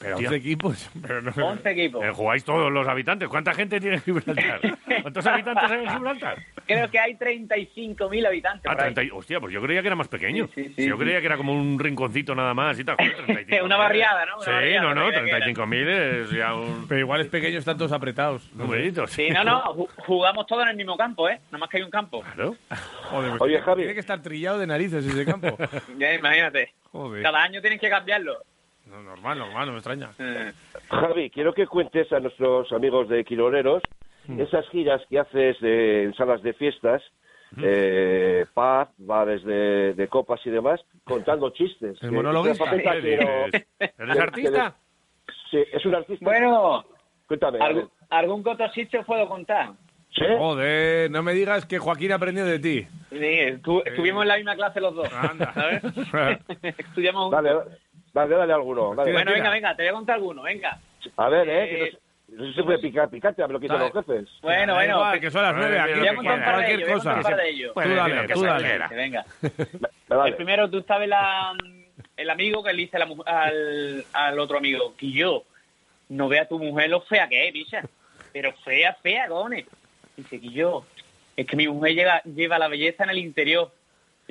Pero 0.02 0.16
Tío. 0.16 0.28
11 0.28 0.36
equipos. 0.40 0.90
Pero 1.00 1.22
no, 1.22 1.32
11 1.34 1.70
equipos. 1.70 2.04
Eh, 2.04 2.10
jugáis 2.12 2.44
todos 2.44 2.70
los 2.72 2.86
habitantes. 2.88 3.28
¿Cuánta 3.28 3.54
gente 3.54 3.80
tiene 3.80 4.00
Gibraltar? 4.00 4.60
¿Cuántos 5.02 5.26
habitantes 5.26 5.70
hay 5.70 5.84
en 5.84 5.90
Gibraltar? 5.90 6.36
Creo 6.66 6.90
que 6.90 6.98
hay 6.98 7.14
35.000 7.14 8.26
habitantes. 8.26 8.62
Ah, 8.66 8.72
por 8.74 8.80
ahí. 8.84 8.94
30 8.94 9.02
y- 9.04 9.10
Hostia, 9.16 9.40
pues 9.40 9.52
yo 9.52 9.62
creía 9.62 9.80
que 9.82 9.86
era 9.88 9.96
más 9.96 10.08
pequeño. 10.08 10.48
Sí, 10.54 10.64
sí, 10.66 10.74
sí, 10.76 10.88
yo 10.88 10.96
creía 10.98 11.16
sí. 11.16 11.20
que 11.22 11.26
era 11.26 11.36
como 11.36 11.52
un 11.54 11.78
rinconcito 11.78 12.34
nada 12.34 12.54
más 12.54 12.78
y 12.78 12.84
tal. 12.84 12.96
Joder, 12.96 13.46
35.000. 13.48 13.64
Una 13.64 13.76
barriada, 13.76 14.26
¿no? 14.26 14.36
Una 14.36 14.44
sí, 14.44 14.50
barriada, 14.50 14.82
no, 14.82 14.94
no, 14.94 15.06
creía 15.08 15.24
que 15.24 15.30
era. 15.30 15.46
35.000 15.46 15.88
es 16.24 16.30
ya 16.30 16.54
un 16.54 16.86
Pero 16.88 17.00
igual 17.00 17.20
es 17.20 17.28
pequeño, 17.28 17.58
están 17.58 17.76
todos 17.78 17.92
apretados. 17.92 18.52
numerito. 18.54 19.06
Sí, 19.06 19.28
no, 19.30 19.44
no, 19.44 19.62
ju- 19.74 19.88
jugamos 19.98 20.46
todos 20.46 20.62
en 20.64 20.70
el 20.70 20.76
mismo 20.76 20.96
campo, 20.96 21.28
¿eh? 21.28 21.40
Nada 21.46 21.58
más 21.58 21.68
que 21.68 21.76
hay 21.78 21.82
un 21.82 21.90
campo. 21.90 22.22
Claro. 22.22 22.56
Joder, 23.10 23.32
Oye, 23.40 23.60
Javi. 23.60 23.82
Tiene 23.82 23.94
que 23.94 24.00
estar 24.00 24.20
trillado 24.22 24.58
de 24.58 24.66
narices 24.66 25.04
ese 25.04 25.24
campo. 25.24 25.56
Ya, 25.98 26.14
imagínate. 26.14 26.72
Joder. 26.92 27.22
Cada 27.22 27.42
año 27.42 27.60
tienes 27.60 27.80
que 27.80 27.88
cambiarlo. 27.90 28.36
No, 28.92 29.02
normal, 29.02 29.38
normal, 29.38 29.66
no 29.66 29.72
me 29.72 29.78
extraña. 29.78 30.10
Eh, 30.18 30.52
Javi, 30.90 31.30
quiero 31.30 31.52
que 31.54 31.66
cuentes 31.66 32.12
a 32.12 32.20
nuestros 32.20 32.70
amigos 32.72 33.08
de 33.08 33.24
Quiroleros 33.24 33.82
esas 34.38 34.68
giras 34.68 35.02
que 35.10 35.18
haces 35.18 35.58
de- 35.60 36.04
en 36.04 36.14
salas 36.14 36.42
de 36.42 36.52
fiestas, 36.52 37.02
eh, 37.60 38.46
pub, 38.54 38.88
bares 38.98 39.42
de, 39.44 39.94
de 39.94 40.08
copas 40.08 40.40
y 40.46 40.50
demás, 40.50 40.80
contando 41.04 41.50
chistes. 41.50 42.00
El 42.02 42.10
Que- 42.10 42.14
monologuista. 42.14 42.64
¿Eres 42.72 43.62
que- 43.96 44.20
artista? 44.20 44.76
Sí, 45.50 45.58
es 45.72 45.84
un 45.84 45.94
artista. 45.94 46.24
Bueno, 46.24 46.84
Cuéntame. 47.26 47.58
algún, 48.10 48.46
otro 48.46 48.68
sitio 48.70 49.02
puedo 49.04 49.28
contar. 49.28 49.70
¿Sí? 50.14 50.24
Joder, 50.38 51.10
no 51.10 51.22
me 51.22 51.32
digas 51.32 51.64
que 51.66 51.78
Joaquín 51.78 52.12
aprendió 52.12 52.44
de 52.44 52.58
ti. 52.58 52.82
Sí, 53.10 53.16
estu- 53.16 53.82
estuvimos 53.86 54.22
en 54.22 54.28
la 54.28 54.36
misma 54.36 54.54
clase 54.54 54.80
los 54.80 54.94
dos. 54.94 55.10
Anda. 55.12 55.52
¿sabes? 55.54 55.82
Estudiamos. 56.78 57.30
Dale, 57.30 57.50
dale, 58.12 58.36
dale 58.36 58.52
alguno. 58.52 58.94
dale. 58.94 59.10
Tira, 59.10 59.22
Bueno, 59.24 59.32
venga, 59.32 59.50
venga, 59.50 59.76
te 59.76 59.82
voy 59.82 59.88
a 59.90 59.92
contar 59.92 60.14
alguno, 60.16 60.42
venga. 60.42 60.78
A 61.16 61.28
ver, 61.28 61.48
¿eh? 61.48 61.68
que 61.68 61.84
Eh, 61.84 61.98
no, 62.28 62.44
se- 62.44 62.48
no 62.48 62.52
se 62.54 62.62
puede 62.62 62.78
picar 62.78 63.08
picante, 63.10 63.42
a 63.42 63.46
ver 63.46 63.52
lo 63.54 63.60
que 63.60 63.64
dicen 63.66 63.78
los 63.80 63.92
jefes. 63.92 64.28
Bueno, 64.42 64.74
bueno, 64.74 64.94
igual, 64.96 65.12
que- 65.14 65.20
que 65.20 65.30
son 65.30 65.42
las 65.42 65.54
nueve, 65.56 65.78
aquí 65.78 65.98
Voy 65.98 66.06
a 66.06 66.10
que 66.10 66.16
contar 66.16 66.34
un 66.38 66.40
par 66.44 66.56
de 66.56 66.62
cualquier 66.64 66.78
voy 66.80 66.90
a 66.90 66.94
cosa. 66.94 67.14
Puede 67.74 67.88
Tú 67.88 67.94
dale, 67.96 68.26
que 68.26 68.34
tú 68.34 68.42
dale. 68.42 68.78
Venga. 68.90 69.24
Vale. 70.08 70.30
El 70.30 70.36
primero, 70.36 70.70
tú 70.70 70.82
sabes 70.82 71.08
la, 71.08 71.52
el 72.16 72.30
amigo 72.30 72.62
que 72.62 72.72
le 72.72 72.82
dice 72.82 72.96
a 72.96 73.00
la 73.00 73.06
mu- 73.06 73.22
al, 73.24 74.04
al 74.12 74.38
otro 74.38 74.58
amigo, 74.58 74.94
que 74.96 75.10
yo, 75.10 75.44
no 76.10 76.28
vea 76.28 76.42
a 76.42 76.48
tu 76.48 76.58
mujer 76.58 76.90
lo 76.90 77.00
fea 77.02 77.28
que 77.28 77.48
es, 77.48 77.52
bicha. 77.54 77.82
Pero 78.32 78.52
fea, 78.64 78.94
fea, 79.02 79.28
cojones. 79.28 79.66
Dice 80.16 80.38
que 80.40 80.50
yo, 80.50 80.84
es 81.36 81.46
que 81.46 81.56
mi 81.56 81.66
mujer 81.68 81.94
lleva, 81.94 82.22
lleva 82.22 82.58
la 82.58 82.68
belleza 82.68 83.04
en 83.04 83.10
el 83.10 83.18
interior. 83.18 83.70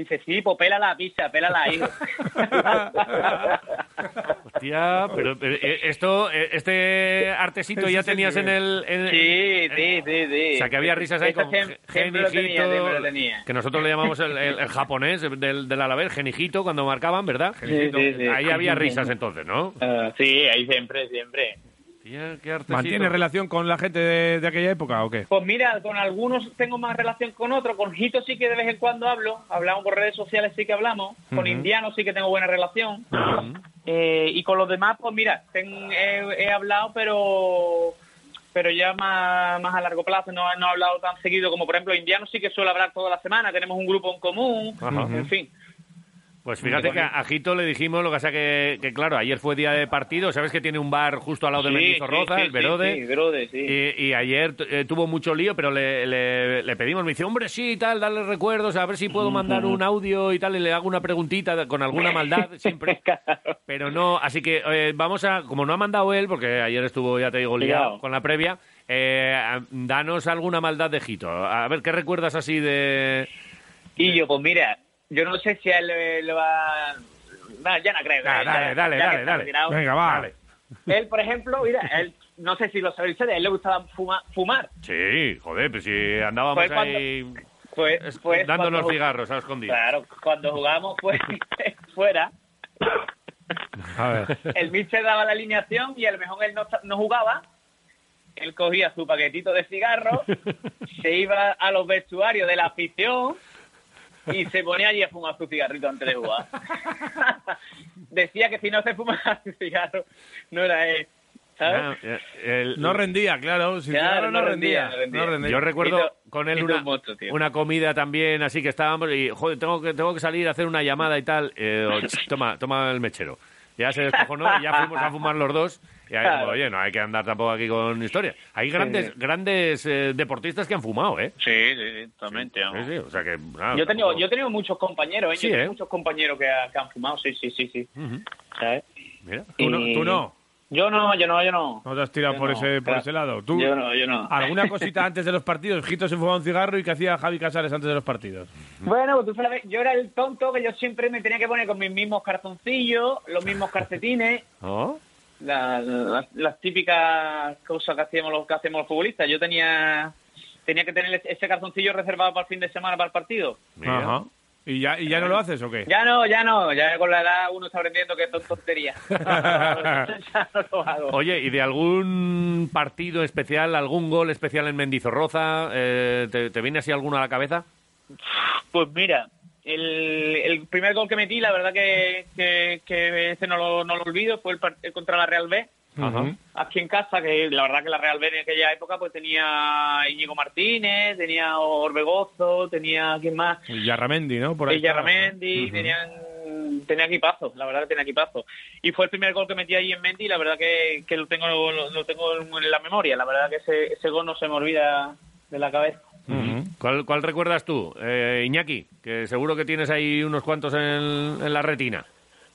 Dice, 0.01 0.19
sí, 0.25 0.41
pues 0.41 0.57
pélala, 0.57 0.95
bicha, 0.95 1.29
pélala, 1.31 1.71
hijo. 1.71 1.85
Hostia, 4.45 5.07
pero 5.15 5.37
pero, 5.37 5.55
eh, 5.61 5.81
esto, 5.83 6.31
eh, 6.31 6.49
este 6.53 7.29
artesito 7.29 7.81
Ese 7.81 7.91
ya 7.93 8.01
tenías 8.03 8.35
en 8.35 8.49
el... 8.49 8.83
en- 8.87 9.09
Sí, 9.09 9.69
sí, 9.75 10.01
sí, 10.03 10.25
sí. 10.27 10.55
O 10.55 10.57
sea, 10.57 10.69
que 10.69 10.77
había 10.77 10.95
risas 10.95 11.21
ahí 11.21 11.29
Eso 11.31 11.43
con 11.43 11.51
Genijito, 11.51 11.81
siempre 11.91 12.21
lo 12.23 13.01
tenía. 13.03 13.43
que 13.45 13.53
nosotros 13.53 13.83
le 13.83 13.89
llamamos 13.89 14.19
el, 14.19 14.35
el- 14.37 14.57
el 14.59 14.67
japonés 14.69 15.21
del, 15.21 15.67
del 15.67 15.81
Alavés, 15.81 16.11
Genijito, 16.13 16.63
cuando 16.63 16.83
marcaban, 16.85 17.25
¿verdad? 17.27 17.53
Sí, 17.59 17.91
sí, 17.93 18.13
sí. 18.17 18.27
Ahí 18.27 18.49
había 18.49 18.73
risas 18.73 19.07
entonces, 19.09 19.45
¿no? 19.45 19.73
Ah, 19.81 20.11
sí, 20.17 20.47
ahí 20.47 20.65
siempre, 20.65 21.07
siempre. 21.09 21.57
¿Mantiene 22.73 23.09
relación 23.09 23.47
con 23.47 23.67
la 23.67 23.77
gente 23.77 23.99
de, 23.99 24.39
de 24.39 24.47
aquella 24.47 24.71
época 24.71 25.03
o 25.03 25.09
qué? 25.09 25.25
Pues 25.29 25.45
mira, 25.45 25.79
con 25.81 25.95
algunos 25.97 26.51
tengo 26.57 26.77
más 26.77 26.95
relación 26.95 27.31
con 27.31 27.51
otros. 27.51 27.75
Con 27.77 27.93
Hito 27.95 28.21
sí 28.23 28.37
que 28.37 28.49
de 28.49 28.55
vez 28.55 28.67
en 28.69 28.77
cuando 28.77 29.07
hablo. 29.07 29.39
Hablamos 29.49 29.83
por 29.83 29.95
redes 29.95 30.15
sociales, 30.15 30.53
sí 30.55 30.65
que 30.65 30.73
hablamos. 30.73 31.15
Con 31.29 31.45
Indiano 31.47 31.93
sí 31.93 32.03
que 32.03 32.13
tengo 32.13 32.29
buena 32.29 32.47
relación. 32.47 33.05
Eh, 33.85 34.31
y 34.33 34.43
con 34.43 34.57
los 34.57 34.67
demás, 34.69 34.97
pues 34.99 35.13
mira, 35.13 35.43
ten- 35.53 35.91
he, 35.91 36.43
he 36.43 36.51
hablado, 36.51 36.91
pero 36.93 37.93
pero 38.53 38.69
ya 38.69 38.93
más, 38.93 39.61
más 39.61 39.73
a 39.75 39.79
largo 39.81 40.03
plazo. 40.03 40.31
No, 40.33 40.43
no 40.55 40.67
he 40.67 40.69
hablado 40.71 40.99
tan 40.99 41.15
seguido 41.21 41.49
como, 41.49 41.65
por 41.65 41.75
ejemplo, 41.75 41.95
Indiano 41.95 42.25
sí 42.25 42.39
que 42.41 42.49
suele 42.49 42.69
hablar 42.71 42.91
toda 42.93 43.09
la 43.09 43.19
semana. 43.21 43.51
Tenemos 43.51 43.77
un 43.77 43.85
grupo 43.87 44.13
en 44.13 44.19
común. 44.19 44.75
En 45.19 45.27
fin. 45.27 45.49
Pues 46.43 46.59
fíjate 46.59 46.91
que 46.91 46.99
a 46.99 47.23
Jito 47.23 47.53
le 47.53 47.63
dijimos, 47.65 48.03
lo 48.03 48.09
que 48.09 48.15
pasa 48.15 48.31
que, 48.31 48.79
que 48.81 48.91
claro, 48.93 49.15
ayer 49.15 49.37
fue 49.37 49.55
día 49.55 49.73
de 49.73 49.85
partido, 49.85 50.31
sabes 50.31 50.51
que 50.51 50.59
tiene 50.59 50.79
un 50.79 50.89
bar 50.89 51.17
justo 51.17 51.45
al 51.45 51.53
lado 51.53 51.65
de 51.65 51.69
Mendizorroza, 51.71 52.33
sí, 52.35 52.41
sí, 52.41 52.45
el 52.47 52.51
Verode, 52.51 52.95
sí, 52.95 53.03
Verode, 53.05 53.47
sí. 53.49 53.57
y, 53.59 54.05
y 54.07 54.13
ayer 54.15 54.55
eh, 54.71 54.85
tuvo 54.87 55.05
mucho 55.05 55.35
lío, 55.35 55.55
pero 55.55 55.69
le, 55.69 56.07
le- 56.07 56.63
le 56.63 56.75
pedimos, 56.75 57.03
me 57.03 57.11
dice, 57.11 57.25
hombre, 57.25 57.47
sí, 57.47 57.77
tal, 57.77 57.99
darle 57.99 58.23
recuerdos, 58.23 58.75
a 58.75 58.85
ver 58.87 58.97
si 58.97 59.07
puedo 59.07 59.29
mandar 59.29 59.65
un 59.65 59.83
audio 59.83 60.33
y 60.33 60.39
tal, 60.39 60.55
y 60.55 60.59
le 60.59 60.73
hago 60.73 60.87
una 60.87 60.99
preguntita 60.99 61.67
con 61.67 61.83
alguna 61.83 62.11
maldad 62.11 62.49
siempre, 62.57 63.01
pero 63.67 63.91
no, 63.91 64.17
así 64.17 64.41
que 64.41 64.63
eh, 64.65 64.93
vamos 64.95 65.23
a, 65.23 65.43
como 65.43 65.63
no 65.67 65.73
ha 65.73 65.77
mandado 65.77 66.11
él, 66.11 66.27
porque 66.27 66.59
ayer 66.59 66.83
estuvo, 66.83 67.19
ya 67.19 67.29
te 67.29 67.37
digo, 67.37 67.55
liado 67.59 67.99
con 67.99 68.11
la 68.11 68.21
previa, 68.21 68.57
eh, 68.87 69.59
danos 69.69 70.25
alguna 70.25 70.59
maldad 70.59 70.89
de 70.89 71.01
Jito, 71.01 71.29
a 71.29 71.67
ver, 71.67 71.83
¿qué 71.83 71.91
recuerdas 71.91 72.33
así 72.33 72.59
de...? 72.59 73.27
Y 73.95 74.13
yo, 74.15 74.25
pues 74.25 74.41
mira, 74.41 74.79
yo 75.11 75.25
no 75.25 75.37
sé 75.37 75.55
si 75.61 75.71
a 75.71 75.77
él 75.79 75.87
le, 75.87 76.21
le 76.23 76.33
va... 76.33 76.95
No, 77.63 77.77
ya 77.79 77.93
no 77.93 77.99
creo. 78.03 78.23
Ah, 78.25 78.41
eh, 78.41 78.45
dale, 78.45 78.65
ya- 78.69 78.75
dale, 78.75 78.97
ya 78.97 79.05
dale, 79.05 79.23
dale. 79.25 79.37
retirado. 79.39 79.69
Venga, 79.71 79.93
va. 79.93 80.11
Vale. 80.19 80.33
Él, 80.87 81.07
por 81.07 81.19
ejemplo, 81.19 81.61
mira, 81.63 81.81
él, 81.99 82.13
no 82.37 82.55
sé 82.55 82.69
si 82.69 82.79
lo 82.81 82.91
sabéis 82.93 83.13
ustedes, 83.15 83.33
a 83.33 83.37
él 83.37 83.43
le 83.43 83.49
gustaba 83.49 83.85
fuma- 83.89 84.23
fumar. 84.33 84.69
Sí, 84.81 85.37
joder, 85.41 85.69
pues 85.69 85.83
si 85.83 86.19
andábamos 86.21 86.55
Pues 86.55 86.71
cuando- 86.71 86.97
ahí 86.97 87.33
Pues, 87.75 88.01
es- 88.03 88.19
pues 88.19 88.47
dándonos 88.47 88.81
cuando- 88.81 88.89
cigarros 88.89 89.29
a 89.31 89.37
escondidas. 89.37 89.77
Claro, 89.77 90.05
cuando 90.23 90.51
jugábamos 90.53 90.95
pues, 91.01 91.19
fuera, 91.95 92.31
A 93.97 94.07
ver. 94.09 94.37
el 94.55 94.71
Mitchell 94.71 95.03
daba 95.03 95.25
la 95.25 95.31
alineación 95.33 95.93
y 95.97 96.05
a 96.05 96.11
lo 96.13 96.17
mejor 96.17 96.43
él 96.45 96.53
no, 96.53 96.65
no 96.83 96.97
jugaba. 96.97 97.41
Él 98.37 98.55
cogía 98.55 98.93
su 98.95 99.05
paquetito 99.05 99.51
de 99.51 99.65
cigarros, 99.65 100.21
se 101.01 101.11
iba 101.15 101.51
a 101.51 101.71
los 101.71 101.85
vestuarios 101.85 102.47
de 102.47 102.55
la 102.55 102.67
afición 102.67 103.35
y 104.27 104.45
se 104.45 104.63
ponía 104.63 104.89
allí 104.89 105.03
a 105.03 105.09
fumar 105.09 105.37
su 105.37 105.47
cigarrito 105.47 105.87
antes 105.89 106.07
de 106.07 106.13
jugar. 106.15 106.47
Decía 108.09 108.49
que 108.49 108.59
si 108.59 108.69
no 108.69 108.81
se 108.81 108.93
fumaba 108.95 109.41
su 109.43 109.51
cigarro, 109.53 110.05
no 110.51 110.63
era 110.63 110.87
él. 110.87 111.07
¿Sabes? 111.57 111.97
Ah, 112.03 112.17
el- 112.43 112.79
No 112.81 112.93
rendía, 112.93 113.39
claro. 113.39 113.81
Sin 113.81 113.93
Claro, 113.93 114.09
cigarro 114.09 114.31
no, 114.31 114.41
no 114.41 114.47
rendía. 114.47 114.89
rendía, 114.89 114.95
no 114.95 114.97
rendía. 115.01 115.21
no 115.25 115.31
rendía. 115.31 115.51
Yo 115.51 115.59
recuerdo 115.59 115.99
Hizo- 115.99 116.13
con 116.29 116.49
él 116.49 116.63
una, 116.63 116.77
un 116.77 116.83
monstruo, 116.83 117.15
tío. 117.17 117.33
una 117.33 117.51
comida 117.51 117.93
también, 117.93 118.41
así 118.41 118.61
que 118.63 118.69
estábamos 118.69 119.11
y, 119.11 119.29
joder, 119.29 119.59
tengo 119.59 119.81
que, 119.81 119.93
tengo 119.93 120.13
que 120.13 120.19
salir 120.19 120.47
a 120.47 120.51
hacer 120.51 120.65
una 120.65 120.81
llamada 120.81 121.17
y 121.17 121.23
tal. 121.23 121.53
Eh, 121.55 121.87
o, 121.91 122.01
"Ch, 122.07 122.27
toma, 122.27 122.57
toma 122.57 122.89
el 122.91 122.99
mechero. 122.99 123.37
Ya 123.77 123.91
se 123.91 124.03
descojonó 124.03 124.59
y 124.59 124.63
ya 124.63 124.73
fuimos 124.73 125.01
a 125.01 125.11
fumar 125.11 125.35
los 125.35 125.53
dos. 125.53 125.81
Y 126.11 126.15
ahí, 126.15 126.23
Claro. 126.25 126.49
oye, 126.51 126.69
no 126.69 126.77
hay 126.77 126.91
que 126.91 126.99
andar 126.99 127.23
tampoco 127.23 127.51
aquí 127.51 127.69
con 127.69 128.03
historias. 128.03 128.35
Hay 128.53 128.69
grandes 128.69 129.17
grandes 129.17 129.85
eh, 129.85 130.11
deportistas 130.13 130.67
que 130.67 130.73
han 130.73 130.81
fumado, 130.81 131.17
¿eh? 131.21 131.31
Sí, 131.37 131.73
sí, 131.75 132.11
totalmente. 132.19 132.61
O 132.65 133.09
sea 133.09 133.23
que... 133.23 133.37
nada, 133.37 133.77
Yo 133.77 133.83
he 133.83 133.87
tenido, 133.87 134.07
tampoco- 134.07 134.19
yo 134.19 134.25
he 134.25 134.29
tenido 134.29 134.49
muchos 134.49 134.77
compañeros, 134.77 135.33
¿eh? 135.33 135.37
Yo 135.47 135.49
tengo 135.51 135.63
¿eh? 135.63 135.67
muchos 135.69 135.87
compañeros 135.87 136.37
que, 136.37 136.49
ha- 136.49 136.69
que 136.69 136.77
han 136.77 136.89
fumado, 136.91 137.17
sí, 137.17 137.33
sí, 137.35 137.49
sí, 137.51 137.69
sí. 137.71 137.87
¿Sabes? 138.59 138.83
Mira. 139.23 139.45
¿Tú, 139.57 139.69
no, 139.69 139.77
tú 139.93 140.03
no. 140.03 140.35
Yo 140.69 140.89
no, 140.89 141.15
yo 141.15 141.27
no, 141.27 141.43
yo 141.43 141.51
no. 141.51 141.81
No 141.83 141.95
te 141.95 142.01
has 142.01 142.11
tirado 142.11 142.33
Yo 142.33 142.39
por, 142.39 142.49
no, 142.51 142.55
ese, 142.57 142.75
por 142.75 142.83
claro. 142.83 142.99
ese 142.99 143.11
lado. 143.11 143.41
¿Tú? 143.43 143.59
Yo 143.61 143.75
no, 143.75 143.93
yo 143.95 144.07
no. 144.07 144.27
¿Alguna 144.29 144.67
cosita 144.69 145.05
antes 145.05 145.23
de 145.25 145.31
los 145.33 145.43
partidos? 145.43 145.85
Jito 145.85 146.07
se 146.09 146.15
fumaba 146.15 146.37
un 146.37 146.43
cigarro 146.43 146.77
y 146.77 146.83
que 146.83 146.91
hacía 146.91 147.17
Javi 147.17 147.39
Casares 147.39 147.71
antes 147.73 147.87
de 147.89 147.93
los 147.93 148.03
partidos. 148.03 148.47
Bueno, 148.79 149.23
tú 149.25 149.33
sabes, 149.33 149.61
yo 149.65 149.79
era 149.81 149.91
el 149.93 150.11
tonto 150.11 150.51
que 150.53 150.63
yo 150.63 150.71
siempre 150.73 151.09
me 151.09 151.21
tenía 151.21 151.37
que 151.39 151.47
poner 151.47 151.67
con 151.67 151.77
mis 151.77 151.91
mismos 151.91 152.23
calzoncillos, 152.23 153.19
los 153.27 153.43
mismos 153.45 153.69
calcetines, 153.71 154.43
¿Oh? 154.61 154.97
La- 155.43 155.79
la- 155.79 156.27
las 156.35 156.59
típicas 156.61 157.57
cosas 157.67 157.95
que 157.95 158.01
hacíamos 158.01 158.31
los 158.31 158.47
que 158.47 158.53
hacemos 158.53 158.79
los 158.81 158.87
futbolistas. 158.87 159.27
Yo 159.29 159.39
tenía 159.39 160.13
tenía 160.65 160.85
que 160.85 160.93
tener 160.93 161.21
ese 161.25 161.47
calzoncillo 161.47 161.91
reservado 161.93 162.33
para 162.33 162.43
el 162.43 162.47
fin 162.47 162.59
de 162.59 162.69
semana 162.69 162.95
para 162.95 163.07
el 163.07 163.11
partido. 163.11 163.57
Mira. 163.75 163.97
Ajá. 163.97 164.23
¿Y 164.63 164.79
ya, 164.79 164.99
¿Y 164.99 165.09
ya 165.09 165.19
no 165.19 165.27
lo 165.27 165.39
haces 165.39 165.59
o 165.63 165.71
qué? 165.71 165.85
Ya 165.89 166.05
no, 166.05 166.23
ya 166.27 166.43
no, 166.43 166.71
ya 166.71 166.95
con 166.99 167.09
la 167.09 167.21
edad 167.23 167.47
uno 167.51 167.65
está 167.65 167.79
aprendiendo 167.79 168.15
que 168.15 168.25
es 168.25 168.47
tontería. 168.47 168.93
ya 169.09 170.49
no 170.53 170.63
lo 170.71 170.87
hago. 170.87 171.07
Oye, 171.13 171.39
¿y 171.39 171.49
de 171.49 171.61
algún 171.61 172.69
partido 172.71 173.23
especial, 173.23 173.73
algún 173.75 174.11
gol 174.11 174.29
especial 174.29 174.67
en 174.67 174.75
Mendizorroza? 174.75 175.69
Eh, 175.73 176.27
¿te, 176.31 176.51
¿Te 176.51 176.61
viene 176.61 176.77
así 176.77 176.91
alguno 176.91 177.17
a 177.17 177.21
la 177.21 177.27
cabeza? 177.29 177.65
Pues 178.71 178.87
mira, 178.93 179.29
el, 179.63 180.30
el 180.51 180.67
primer 180.67 180.93
gol 180.93 181.07
que 181.07 181.15
metí, 181.15 181.39
la 181.39 181.51
verdad 181.51 181.73
que, 181.73 182.25
que, 182.35 182.81
que 182.85 183.31
ese 183.31 183.47
no 183.47 183.57
lo, 183.57 183.83
no 183.83 183.95
lo 183.95 184.03
olvido, 184.03 184.39
fue 184.39 184.53
el, 184.53 184.59
el 184.81 184.93
contra 184.93 185.17
la 185.17 185.25
Real 185.25 185.47
B, 185.47 185.67
Ajá. 185.97 186.35
aquí 186.53 186.79
en 186.79 186.87
casa, 186.87 187.21
que 187.21 187.49
la 187.49 187.63
verdad 187.63 187.83
que 187.83 187.89
la 187.89 187.97
Real 187.97 188.19
B 188.19 188.27
en 188.27 188.39
aquella 188.39 188.71
época 188.71 188.97
pues 188.97 189.11
tenía 189.11 190.01
Íñigo 190.09 190.35
Martínez, 190.35 191.17
tenía 191.17 191.57
Orbegozo, 191.59 192.69
tenía, 192.69 193.17
¿quién 193.19 193.35
más? 193.35 193.57
Y 193.67 193.83
Yarramendi, 193.83 194.39
¿no? 194.39 194.55
Por 194.55 194.69
ahí 194.69 194.77
Ella 194.77 194.91
estaba, 194.91 195.09
¿no? 195.09 195.15
Ramendi, 195.15 195.71
tenían 195.71 196.31
tenía 196.87 197.05
equipazo, 197.05 197.53
la 197.55 197.65
verdad 197.65 197.81
que 197.81 197.87
tenía 197.87 198.03
equipazo. 198.03 198.45
Y 198.81 198.91
fue 198.91 199.05
el 199.05 199.09
primer 199.09 199.33
gol 199.33 199.47
que 199.47 199.55
metí 199.55 199.75
ahí 199.75 199.91
en 199.91 200.01
Mendy 200.01 200.25
y 200.25 200.27
la 200.27 200.37
verdad 200.37 200.57
que, 200.57 201.03
que 201.07 201.17
lo 201.17 201.27
tengo 201.27 201.47
lo, 201.47 201.89
lo 201.89 202.05
tengo 202.05 202.37
en 202.37 202.71
la 202.71 202.79
memoria, 202.79 203.15
la 203.15 203.25
verdad 203.25 203.49
que 203.49 203.57
ese, 203.57 203.93
ese 203.93 204.09
gol 204.09 204.25
no 204.25 204.35
se 204.35 204.47
me 204.47 204.55
olvida 204.55 205.15
de 205.49 205.59
la 205.59 205.71
cabeza. 205.71 206.01
¿Cuál, 206.79 207.05
cuál 207.05 207.23
recuerdas 207.23 207.65
tú, 207.65 207.93
eh, 208.01 208.43
Iñaki? 208.45 208.85
Que 209.03 209.27
seguro 209.27 209.55
que 209.55 209.65
tienes 209.65 209.89
ahí 209.89 210.23
unos 210.23 210.43
cuantos 210.43 210.73
en, 210.73 210.79
en 210.81 211.53
la 211.53 211.61
retina. 211.61 212.05